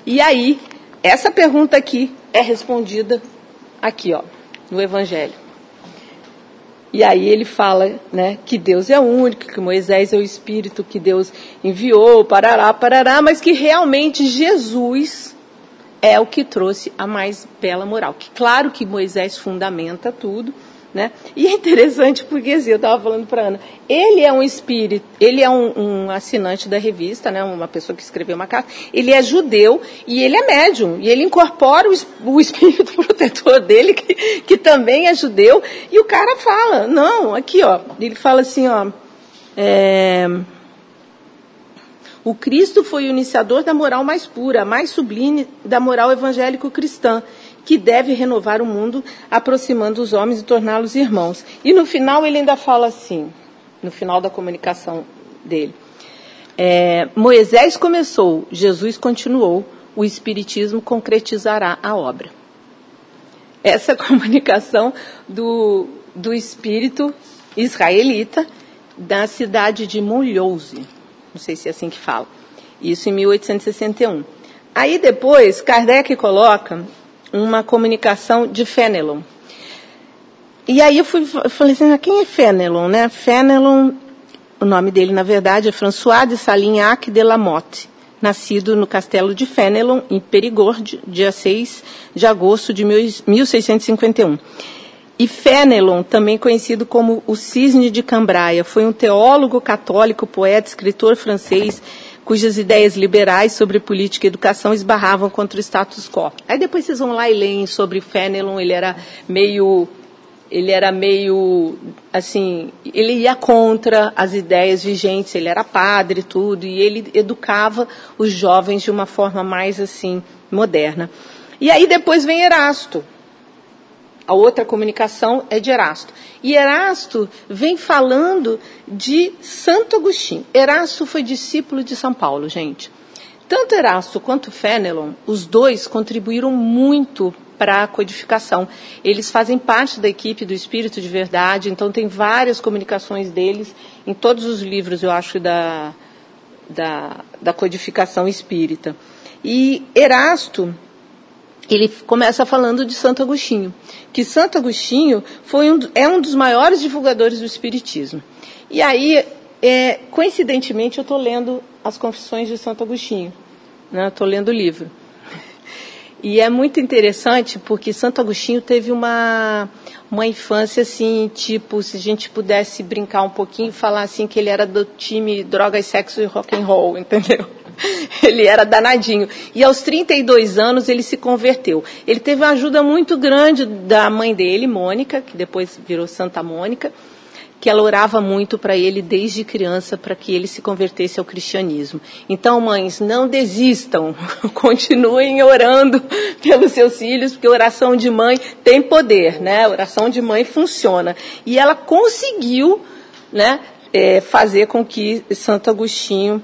E 0.05 0.21
aí, 0.21 0.61
essa 1.03 1.31
pergunta 1.31 1.77
aqui 1.77 2.13
é 2.33 2.41
respondida 2.41 3.23
aqui, 3.81 4.13
ó 4.13 4.23
no 4.73 4.81
Evangelho. 4.81 5.35
E 6.93 7.05
aí 7.05 7.29
ele 7.29 7.45
fala 7.45 8.01
né, 8.11 8.39
que 8.45 8.57
Deus 8.57 8.91
é 8.91 8.99
único, 8.99 9.47
que 9.47 9.61
Moisés 9.61 10.13
é 10.13 10.17
o 10.17 10.23
Espírito 10.23 10.83
que 10.83 10.99
Deus 10.99 11.33
enviou, 11.63 12.25
parará, 12.25 12.73
parará, 12.73 13.23
mas 13.23 13.41
que 13.41 13.53
realmente 13.53 14.27
Jesus 14.27 15.32
é 16.03 16.19
o 16.19 16.27
que 16.27 16.45
trouxe 16.45 16.93
a 16.99 17.07
mais 17.07 17.47
bela 17.61 17.87
moral. 17.87 18.15
Que 18.19 18.29
claro 18.31 18.73
que 18.73 18.85
Moisés 18.85 19.39
fundamenta 19.39 20.11
tudo, 20.11 20.53
né? 20.93 21.13
E 21.35 21.47
é 21.47 21.53
interessante 21.53 22.25
porque 22.25 22.51
assim, 22.51 22.71
eu 22.71 22.77
estava 22.77 23.03
falando 23.03 23.27
para 23.27 23.43
Ana, 23.43 23.61
ele 23.89 24.21
é 24.21 24.33
um 24.33 24.43
espírito, 24.43 25.07
ele 25.19 25.41
é 25.41 25.49
um, 25.49 25.73
um, 25.77 26.11
assinante 26.11 26.69
da 26.69 26.77
revista, 26.77 27.31
né? 27.31 27.43
uma 27.43 27.67
pessoa 27.67 27.97
que 27.97 28.03
escreveu 28.03 28.37
uma 28.37 28.47
carta, 28.47 28.71
ele 28.93 29.11
é 29.11 29.23
judeu 29.23 29.81
e 30.07 30.23
ele 30.23 30.37
é 30.37 30.47
médium, 30.47 30.99
e 31.01 31.09
ele 31.09 31.23
incorpora 31.23 31.89
o, 31.89 32.33
o 32.33 32.41
espírito 32.41 32.93
protetor 33.03 33.61
dele, 33.61 33.95
que, 33.95 34.15
que 34.43 34.59
também 34.59 35.09
é 35.09 35.15
judeu, 35.15 35.63
e 35.91 35.99
o 35.99 36.05
cara 36.05 36.37
fala, 36.37 36.87
não, 36.87 37.35
aqui 37.35 37.63
ó, 37.63 37.81
ele 37.99 38.15
fala 38.15 38.43
assim, 38.43 38.69
ó, 38.69 38.89
é, 39.57 40.27
o 42.25 42.35
Cristo 42.35 42.85
foi 42.85 43.07
o 43.07 43.11
iniciador 43.11 43.65
da 43.65 43.75
moral 43.75 44.05
mais 44.05 44.27
pura, 44.27 44.65
mais 44.65 44.91
sublime 44.91 45.49
da 45.65 45.81
moral 45.81 46.13
evangélico-cristã 46.13 47.23
que 47.65 47.77
deve 47.79 48.13
renovar 48.13 48.61
o 48.61 48.67
mundo, 48.67 49.05
aproximando 49.31 50.03
os 50.03 50.13
homens 50.13 50.41
e 50.41 50.45
torná-los 50.45 50.95
irmãos. 50.95 51.45
E 51.65 51.73
no 51.73 51.87
final 51.87 52.25
ele 52.25 52.39
ainda 52.39 52.57
fala 52.57 52.87
assim, 52.87 53.33
no 53.83 53.91
final 53.91 54.21
da 54.21 54.31
comunicação 54.31 55.05
dele. 55.45 55.75
É, 56.57 57.09
Moisés 57.15 57.77
começou, 57.77 58.47
Jesus 58.51 58.99
continuou, 58.99 59.65
o 59.95 60.05
Espiritismo 60.05 60.81
concretizará 60.81 61.79
a 61.83 61.97
obra. 61.97 62.31
Essa 63.65 63.95
comunicação 63.97 64.93
do, 65.29 65.89
do 66.15 66.33
espírito 66.33 67.15
israelita 67.57 68.47
da 68.97 69.27
cidade 69.27 69.87
de 69.87 70.01
Mulhouse, 70.01 70.87
não 71.35 71.41
sei 71.41 71.57
se 71.57 71.69
é 71.69 71.71
assim 71.71 71.89
que 71.89 71.99
fala, 71.99 72.27
isso 72.81 73.09
em 73.09 73.13
1861. 73.13 74.25
Aí 74.75 74.99
depois, 74.99 75.61
Kardec 75.61 76.15
coloca 76.17 76.85
uma 77.33 77.63
comunicação 77.63 78.47
de 78.47 78.65
Fenelon. 78.65 79.21
E 80.67 80.81
aí 80.81 80.99
eu, 80.99 81.05
fui, 81.05 81.25
falei 81.25 81.73
assim, 81.73 81.97
quem 81.99 82.21
é 82.21 82.25
Fenelon, 82.25 82.89
né? 82.89 83.09
Fenelon, 83.09 83.93
o 84.61 84.65
nome 84.65 84.91
dele 84.91 85.13
na 85.13 85.23
verdade 85.23 85.69
é 85.69 85.73
François 85.73 86.29
de 86.29 86.37
Salignac 86.37 87.11
de 87.11 87.23
Lamotte, 87.23 87.89
nascido 88.21 88.77
no 88.77 88.87
castelo 88.87 89.35
de 89.35 89.45
Fenelon, 89.45 90.03
em 90.09 90.21
Perigord, 90.21 91.01
dia 91.07 91.33
6 91.33 91.83
de 92.15 92.27
agosto 92.27 92.73
de 92.73 92.85
1651. 92.85 94.39
E 95.23 95.29
Fenelon, 95.29 96.03
também 96.03 96.37
conhecido 96.37 96.85
como 96.85 97.23
o 97.29 97.37
Cisne 97.37 97.93
de 97.93 98.03
Cambraia, 98.03 98.65
foi 98.65 98.85
um 98.85 98.93
teólogo 98.93 99.61
católico, 99.61 100.27
poeta, 100.27 100.67
escritor 100.67 101.15
francês, 101.15 101.81
cujas 102.25 102.59
ideias 102.59 102.97
liberais 102.97 103.53
sobre 103.53 103.79
política 103.79 104.27
e 104.27 104.31
educação 104.31 104.75
esbarravam 104.75 105.31
contra 105.31 105.59
o 105.59 105.63
status 105.63 106.09
quo. 106.09 106.33
Aí 106.49 106.59
depois 106.59 106.85
vocês 106.85 106.99
vão 106.99 107.13
lá 107.13 107.31
e 107.31 107.35
leem 107.35 107.69
sobre 107.69 108.01
Fenelon, 108.01 108.59
ele 108.59 108.73
era 108.73 108.97
meio 109.29 109.87
ele 110.51 110.73
era 110.73 110.91
meio 110.91 111.79
assim, 112.13 112.73
ele 112.85 113.13
ia 113.13 113.37
contra 113.37 114.13
as 114.17 114.35
ideias 114.35 114.83
vigentes, 114.83 115.37
ele 115.37 115.49
era 115.49 115.63
padre 115.63 116.19
e 116.19 116.25
tudo, 116.25 116.67
e 116.67 116.81
ele 116.81 117.13
educava 117.15 117.87
os 118.19 118.33
jovens 118.33 118.83
de 118.83 118.91
uma 118.91 119.07
forma 119.07 119.45
mais 119.45 119.79
assim 119.79 120.21
moderna. 120.51 121.09
E 121.61 121.71
aí 121.71 121.87
depois 121.87 122.25
vem 122.25 122.43
Erasto. 122.43 123.05
A 124.27 124.35
outra 124.35 124.65
comunicação 124.65 125.45
é 125.51 125.59
de 125.59 125.71
Erasto. 125.71 126.13
E 126.43 126.55
Erasto 126.55 127.29
vem 127.49 127.77
falando 127.77 128.59
de 128.87 129.33
Santo 129.41 129.97
Agostinho. 129.97 130.47
Erasto 130.55 131.05
foi 131.07 131.23
discípulo 131.23 131.83
de 131.83 131.97
São 131.97 132.15
Paulo, 132.15 132.49
gente. 132.49 132.91
Tanto 133.49 133.75
Erasto 133.75 134.19
quanto 134.21 134.51
Fenelon, 134.51 135.11
os 135.27 135.45
dois 135.45 135.87
contribuíram 135.87 136.51
muito 136.51 137.35
para 137.59 137.83
a 137.83 137.87
codificação. 137.87 138.67
Eles 139.05 139.31
fazem 139.31 139.59
parte 139.59 140.01
da 140.01 140.09
equipe 140.09 140.45
do 140.45 140.53
Espírito 140.53 141.01
de 141.01 141.09
Verdade, 141.09 141.71
então 141.71 141.93
tem 141.93 142.09
várias 142.09 142.61
comunicações 142.61 143.31
deles 143.31 143.75
em 144.07 144.15
todos 144.15 144.45
os 144.47 144.63
livros, 144.63 145.03
eu 145.03 145.11
acho, 145.11 145.39
da, 145.39 145.95
da, 146.69 147.21
da 147.41 147.53
codificação 147.53 148.27
espírita. 148.27 148.97
E 149.45 149.87
Erasto 149.95 150.75
ele 151.75 151.89
começa 152.07 152.45
falando 152.45 152.85
de 152.85 152.95
Santo 152.95 153.23
Agostinho, 153.23 153.73
que 154.13 154.25
Santo 154.25 154.59
Agostinho 154.59 155.23
um, 155.55 155.79
é 155.95 156.09
um 156.09 156.21
dos 156.21 156.35
maiores 156.35 156.81
divulgadores 156.81 157.41
do 157.41 157.47
Espiritismo. 157.47 158.23
E 158.71 158.83
aí, 158.83 159.25
é, 159.61 160.01
coincidentemente, 160.11 160.99
eu 160.99 161.03
estou 161.03 161.17
lendo 161.17 161.63
as 161.85 161.97
Confissões 161.97 162.49
de 162.49 162.59
Santo 162.59 162.85
Agostinho, 162.85 163.33
estou 163.93 164.27
né? 164.27 164.37
lendo 164.37 164.49
o 164.49 164.53
livro. 164.53 164.91
E 166.23 166.41
é 166.41 166.49
muito 166.49 166.79
interessante 166.79 167.59
porque 167.59 167.93
Santo 167.93 168.21
Agostinho 168.21 168.61
teve 168.61 168.93
uma, 168.93 169.69
uma 170.09 170.25
infância 170.25 170.83
assim, 170.83 171.29
tipo, 171.35 171.83
se 171.83 171.97
a 171.97 172.01
gente 172.01 172.31
pudesse 172.31 172.81
brincar 172.83 173.25
um 173.25 173.31
pouquinho 173.31 173.73
falar 173.73 174.03
assim 174.03 174.29
que 174.29 174.39
ele 174.39 174.49
era 174.49 174.65
do 174.65 174.85
time 174.85 175.43
drogas, 175.43 175.87
sexo 175.87 176.21
e 176.21 176.25
rock 176.25 176.55
and 176.55 176.65
roll, 176.65 176.97
entendeu? 176.97 177.62
ele 178.23 178.47
era 178.47 178.65
danadinho. 178.65 179.29
E 179.55 179.63
aos 179.63 179.81
32 179.83 180.59
anos 180.59 180.89
ele 180.89 181.03
se 181.03 181.17
converteu. 181.17 181.85
Ele 182.07 182.21
teve 182.21 182.43
uma 182.43 182.51
ajuda 182.51 182.83
muito 182.83 183.17
grande 183.17 183.65
da 183.65 184.09
mãe 184.11 184.35
dele, 184.35 184.67
Mônica, 184.67 185.21
que 185.21 185.37
depois 185.37 185.79
virou 185.87 186.07
Santa 186.07 186.43
Mônica, 186.43 186.93
que 187.61 187.71
ela 187.71 187.81
orava 187.81 188.21
muito 188.21 188.59
para 188.59 188.77
ele 188.77 189.01
desde 189.01 189.45
criança 189.45 189.97
para 189.97 190.17
que 190.17 190.35
ele 190.35 190.49
se 190.49 190.61
convertesse 190.61 191.21
ao 191.21 191.25
cristianismo. 191.25 192.01
Então, 192.29 192.61
mães, 192.61 192.99
não 192.99 193.29
desistam, 193.29 194.17
continuem 194.53 195.43
orando 195.45 196.03
pelos 196.43 196.73
seus 196.73 196.99
filhos, 196.99 197.33
porque 197.33 197.47
oração 197.47 197.95
de 197.95 198.11
mãe 198.11 198.41
tem 198.65 198.83
poder, 198.83 199.41
né? 199.41 199.69
Oração 199.69 200.11
de 200.11 200.21
mãe 200.21 200.45
funciona. 200.45 201.15
E 201.47 201.57
ela 201.57 201.77
conseguiu, 201.77 202.81
né, 203.33 203.61
é, 203.93 204.21
fazer 204.21 204.67
com 204.67 204.85
que 204.85 205.25
Santo 205.31 205.71
Agostinho 205.71 206.43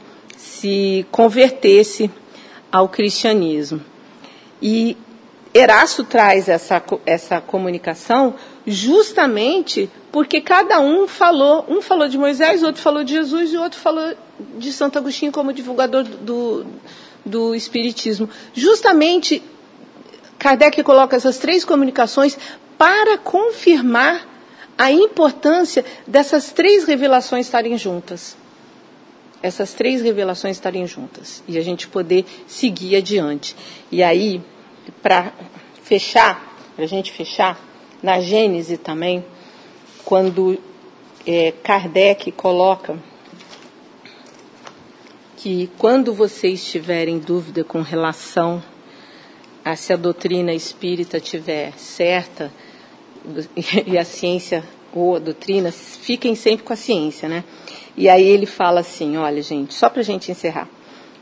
se 0.58 1.06
convertesse 1.10 2.10
ao 2.70 2.88
cristianismo. 2.88 3.80
E 4.60 4.96
Erasto 5.54 6.04
traz 6.04 6.48
essa, 6.48 6.82
essa 7.06 7.40
comunicação 7.40 8.34
justamente 8.66 9.88
porque 10.10 10.40
cada 10.40 10.80
um 10.80 11.06
falou, 11.06 11.64
um 11.68 11.80
falou 11.80 12.08
de 12.08 12.18
Moisés, 12.18 12.62
outro 12.62 12.82
falou 12.82 13.04
de 13.04 13.12
Jesus 13.12 13.52
e 13.52 13.56
outro 13.56 13.78
falou 13.78 14.14
de 14.58 14.72
Santo 14.72 14.98
Agostinho 14.98 15.32
como 15.32 15.52
divulgador 15.52 16.02
do, 16.04 16.66
do 17.24 17.54
Espiritismo. 17.54 18.28
Justamente, 18.52 19.42
Kardec 20.38 20.82
coloca 20.82 21.16
essas 21.16 21.38
três 21.38 21.64
comunicações 21.64 22.36
para 22.76 23.16
confirmar 23.16 24.26
a 24.76 24.92
importância 24.92 25.84
dessas 26.06 26.52
três 26.52 26.84
revelações 26.84 27.46
estarem 27.46 27.76
juntas 27.76 28.36
essas 29.42 29.72
três 29.72 30.02
revelações 30.02 30.56
estarem 30.56 30.86
juntas 30.86 31.42
e 31.46 31.58
a 31.58 31.62
gente 31.62 31.88
poder 31.88 32.24
seguir 32.46 32.96
adiante. 32.96 33.54
E 33.90 34.02
aí, 34.02 34.42
para 35.02 35.32
fechar, 35.82 36.56
para 36.74 36.84
a 36.84 36.88
gente 36.88 37.12
fechar, 37.12 37.60
na 38.02 38.20
Gênese 38.20 38.76
também, 38.76 39.24
quando 40.04 40.58
é, 41.26 41.52
Kardec 41.62 42.30
coloca 42.32 42.98
que 45.36 45.70
quando 45.78 46.12
vocês 46.12 46.64
tiverem 46.68 47.18
dúvida 47.18 47.62
com 47.62 47.80
relação 47.80 48.62
a 49.64 49.76
se 49.76 49.92
a 49.92 49.96
doutrina 49.96 50.52
espírita 50.52 51.20
tiver 51.20 51.72
certa 51.78 52.50
e 53.86 53.98
a 53.98 54.04
ciência 54.04 54.64
ou 54.92 55.16
a 55.16 55.18
doutrina, 55.18 55.70
fiquem 55.70 56.34
sempre 56.34 56.64
com 56.64 56.72
a 56.72 56.76
ciência, 56.76 57.28
né? 57.28 57.44
E 57.98 58.08
aí 58.08 58.28
ele 58.28 58.46
fala 58.46 58.78
assim, 58.78 59.16
olha 59.16 59.42
gente, 59.42 59.74
só 59.74 59.90
para 59.90 60.02
a 60.02 60.04
gente 60.04 60.30
encerrar. 60.30 60.68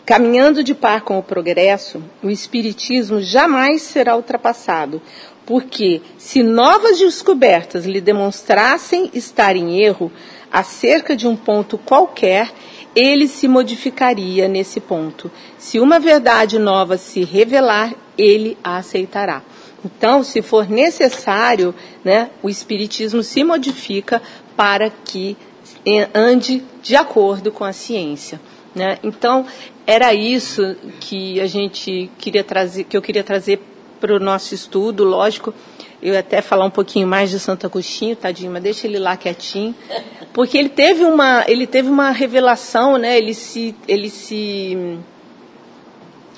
Caminhando 0.04 0.62
de 0.62 0.74
par 0.74 1.00
com 1.00 1.18
o 1.18 1.22
progresso, 1.22 2.04
o 2.22 2.28
espiritismo 2.28 3.22
jamais 3.22 3.80
será 3.80 4.14
ultrapassado, 4.14 5.00
porque 5.46 6.02
se 6.18 6.42
novas 6.42 6.98
descobertas 6.98 7.86
lhe 7.86 7.98
demonstrassem 7.98 9.10
estar 9.14 9.56
em 9.56 9.80
erro 9.80 10.12
acerca 10.52 11.16
de 11.16 11.26
um 11.26 11.34
ponto 11.34 11.78
qualquer, 11.78 12.52
ele 12.94 13.26
se 13.26 13.48
modificaria 13.48 14.46
nesse 14.46 14.78
ponto. 14.78 15.30
Se 15.56 15.80
uma 15.80 15.98
verdade 15.98 16.58
nova 16.58 16.98
se 16.98 17.24
revelar, 17.24 17.94
ele 18.18 18.58
a 18.62 18.76
aceitará. 18.76 19.42
Então, 19.82 20.22
se 20.22 20.42
for 20.42 20.68
necessário, 20.68 21.74
né, 22.04 22.28
o 22.42 22.50
Espiritismo 22.50 23.22
se 23.22 23.42
modifica 23.42 24.20
para 24.54 24.90
que 24.90 25.38
ande 26.14 26.62
de 26.82 26.96
acordo 26.96 27.52
com 27.52 27.64
a 27.64 27.72
ciência. 27.72 28.40
Né? 28.74 28.98
Então, 29.02 29.46
era 29.86 30.12
isso 30.12 30.76
que 31.00 31.40
a 31.40 31.46
gente 31.46 32.10
queria 32.18 32.44
trazer, 32.44 32.84
que 32.84 32.96
eu 32.96 33.02
queria 33.02 33.24
trazer 33.24 33.60
para 34.00 34.14
o 34.14 34.18
nosso 34.18 34.54
estudo, 34.54 35.04
lógico. 35.04 35.54
Eu 36.02 36.12
ia 36.12 36.20
até 36.20 36.42
falar 36.42 36.66
um 36.66 36.70
pouquinho 36.70 37.06
mais 37.06 37.30
de 37.30 37.38
Santo 37.38 37.66
Agostinho, 37.66 38.14
tadinho, 38.14 38.52
mas 38.52 38.62
deixa 38.62 38.86
ele 38.86 38.98
lá 38.98 39.16
quietinho, 39.16 39.74
porque 40.32 40.58
ele 40.58 40.68
teve 40.68 41.04
uma, 41.04 41.44
ele 41.48 41.66
teve 41.66 41.88
uma 41.88 42.10
revelação, 42.10 42.98
né? 42.98 43.16
Ele 43.16 43.32
se, 43.32 43.74
ele 43.88 44.10
se 44.10 44.98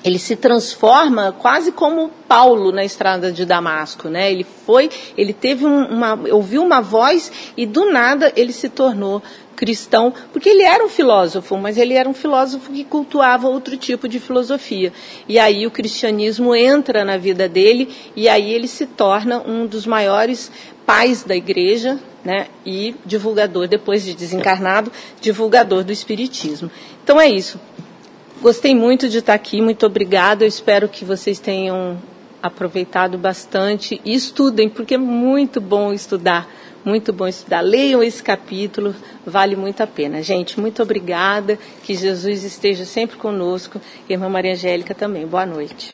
ele 0.03 0.19
se 0.19 0.35
transforma 0.35 1.31
quase 1.31 1.71
como 1.71 2.09
Paulo 2.27 2.71
na 2.71 2.85
estrada 2.85 3.31
de 3.31 3.45
Damasco, 3.45 4.07
né? 4.07 4.31
Ele 4.31 4.45
foi, 4.65 4.89
ele 5.17 5.33
teve 5.33 5.65
uma, 5.65 6.17
ouviu 6.31 6.63
uma 6.63 6.81
voz 6.81 7.31
e 7.57 7.65
do 7.65 7.91
nada 7.91 8.31
ele 8.35 8.53
se 8.53 8.69
tornou 8.69 9.21
cristão, 9.59 10.13
porque 10.31 10.47
ele 10.47 10.63
era 10.63 10.81
um 10.81 10.87
filósofo, 10.87 11.57
mas 11.57 11.77
ele 11.77 11.93
era 11.93 12.07
um 12.07 12.13
filósofo 12.13 12.71
que 12.71 12.85
cultuava 12.85 13.49
outro 13.49 13.75
tipo 13.75 14.07
de 14.07 14.17
filosofia. 14.17 14.93
E 15.27 15.37
aí 15.37 15.67
o 15.67 15.71
cristianismo 15.71 16.55
entra 16.55 17.03
na 17.03 17.17
vida 17.17 17.49
dele 17.49 17.89
e 18.15 18.29
aí 18.29 18.53
ele 18.53 18.69
se 18.69 18.85
torna 18.85 19.41
um 19.45 19.67
dos 19.67 19.85
maiores 19.85 20.49
pais 20.85 21.23
da 21.23 21.35
igreja, 21.35 21.99
né? 22.23 22.47
E 22.65 22.95
divulgador 23.05 23.67
depois 23.67 24.05
de 24.05 24.13
desencarnado, 24.13 24.93
divulgador 25.19 25.83
do 25.83 25.91
espiritismo. 25.91 26.71
Então 27.03 27.19
é 27.19 27.27
isso. 27.27 27.59
Gostei 28.41 28.73
muito 28.73 29.09
de 29.09 29.17
estar 29.17 29.33
aqui, 29.33 29.61
muito 29.61 29.85
obrigada. 29.85 30.45
Eu 30.45 30.47
espero 30.47 30.87
que 30.87 31.03
vocês 31.03 31.39
tenham 31.39 31.97
aproveitado 32.41 33.17
bastante 33.17 33.99
e 34.05 34.13
estudem, 34.13 34.69
porque 34.69 34.95
é 34.95 34.97
muito 34.97 35.59
bom 35.59 35.91
estudar, 35.91 36.49
muito 36.85 37.11
bom 37.11 37.27
estudar. 37.27 37.59
Leiam 37.59 38.01
esse 38.01 38.23
capítulo, 38.23 38.95
vale 39.25 39.57
muito 39.57 39.83
a 39.83 39.87
pena. 39.87 40.23
Gente, 40.23 40.57
muito 40.57 40.81
obrigada, 40.81 41.59
que 41.83 41.93
Jesus 41.93 42.45
esteja 42.45 42.85
sempre 42.85 43.17
conosco 43.17 43.81
irmã 44.07 44.29
Maria 44.29 44.53
Angélica 44.53 44.95
também. 44.95 45.27
Boa 45.27 45.45
noite. 45.45 45.89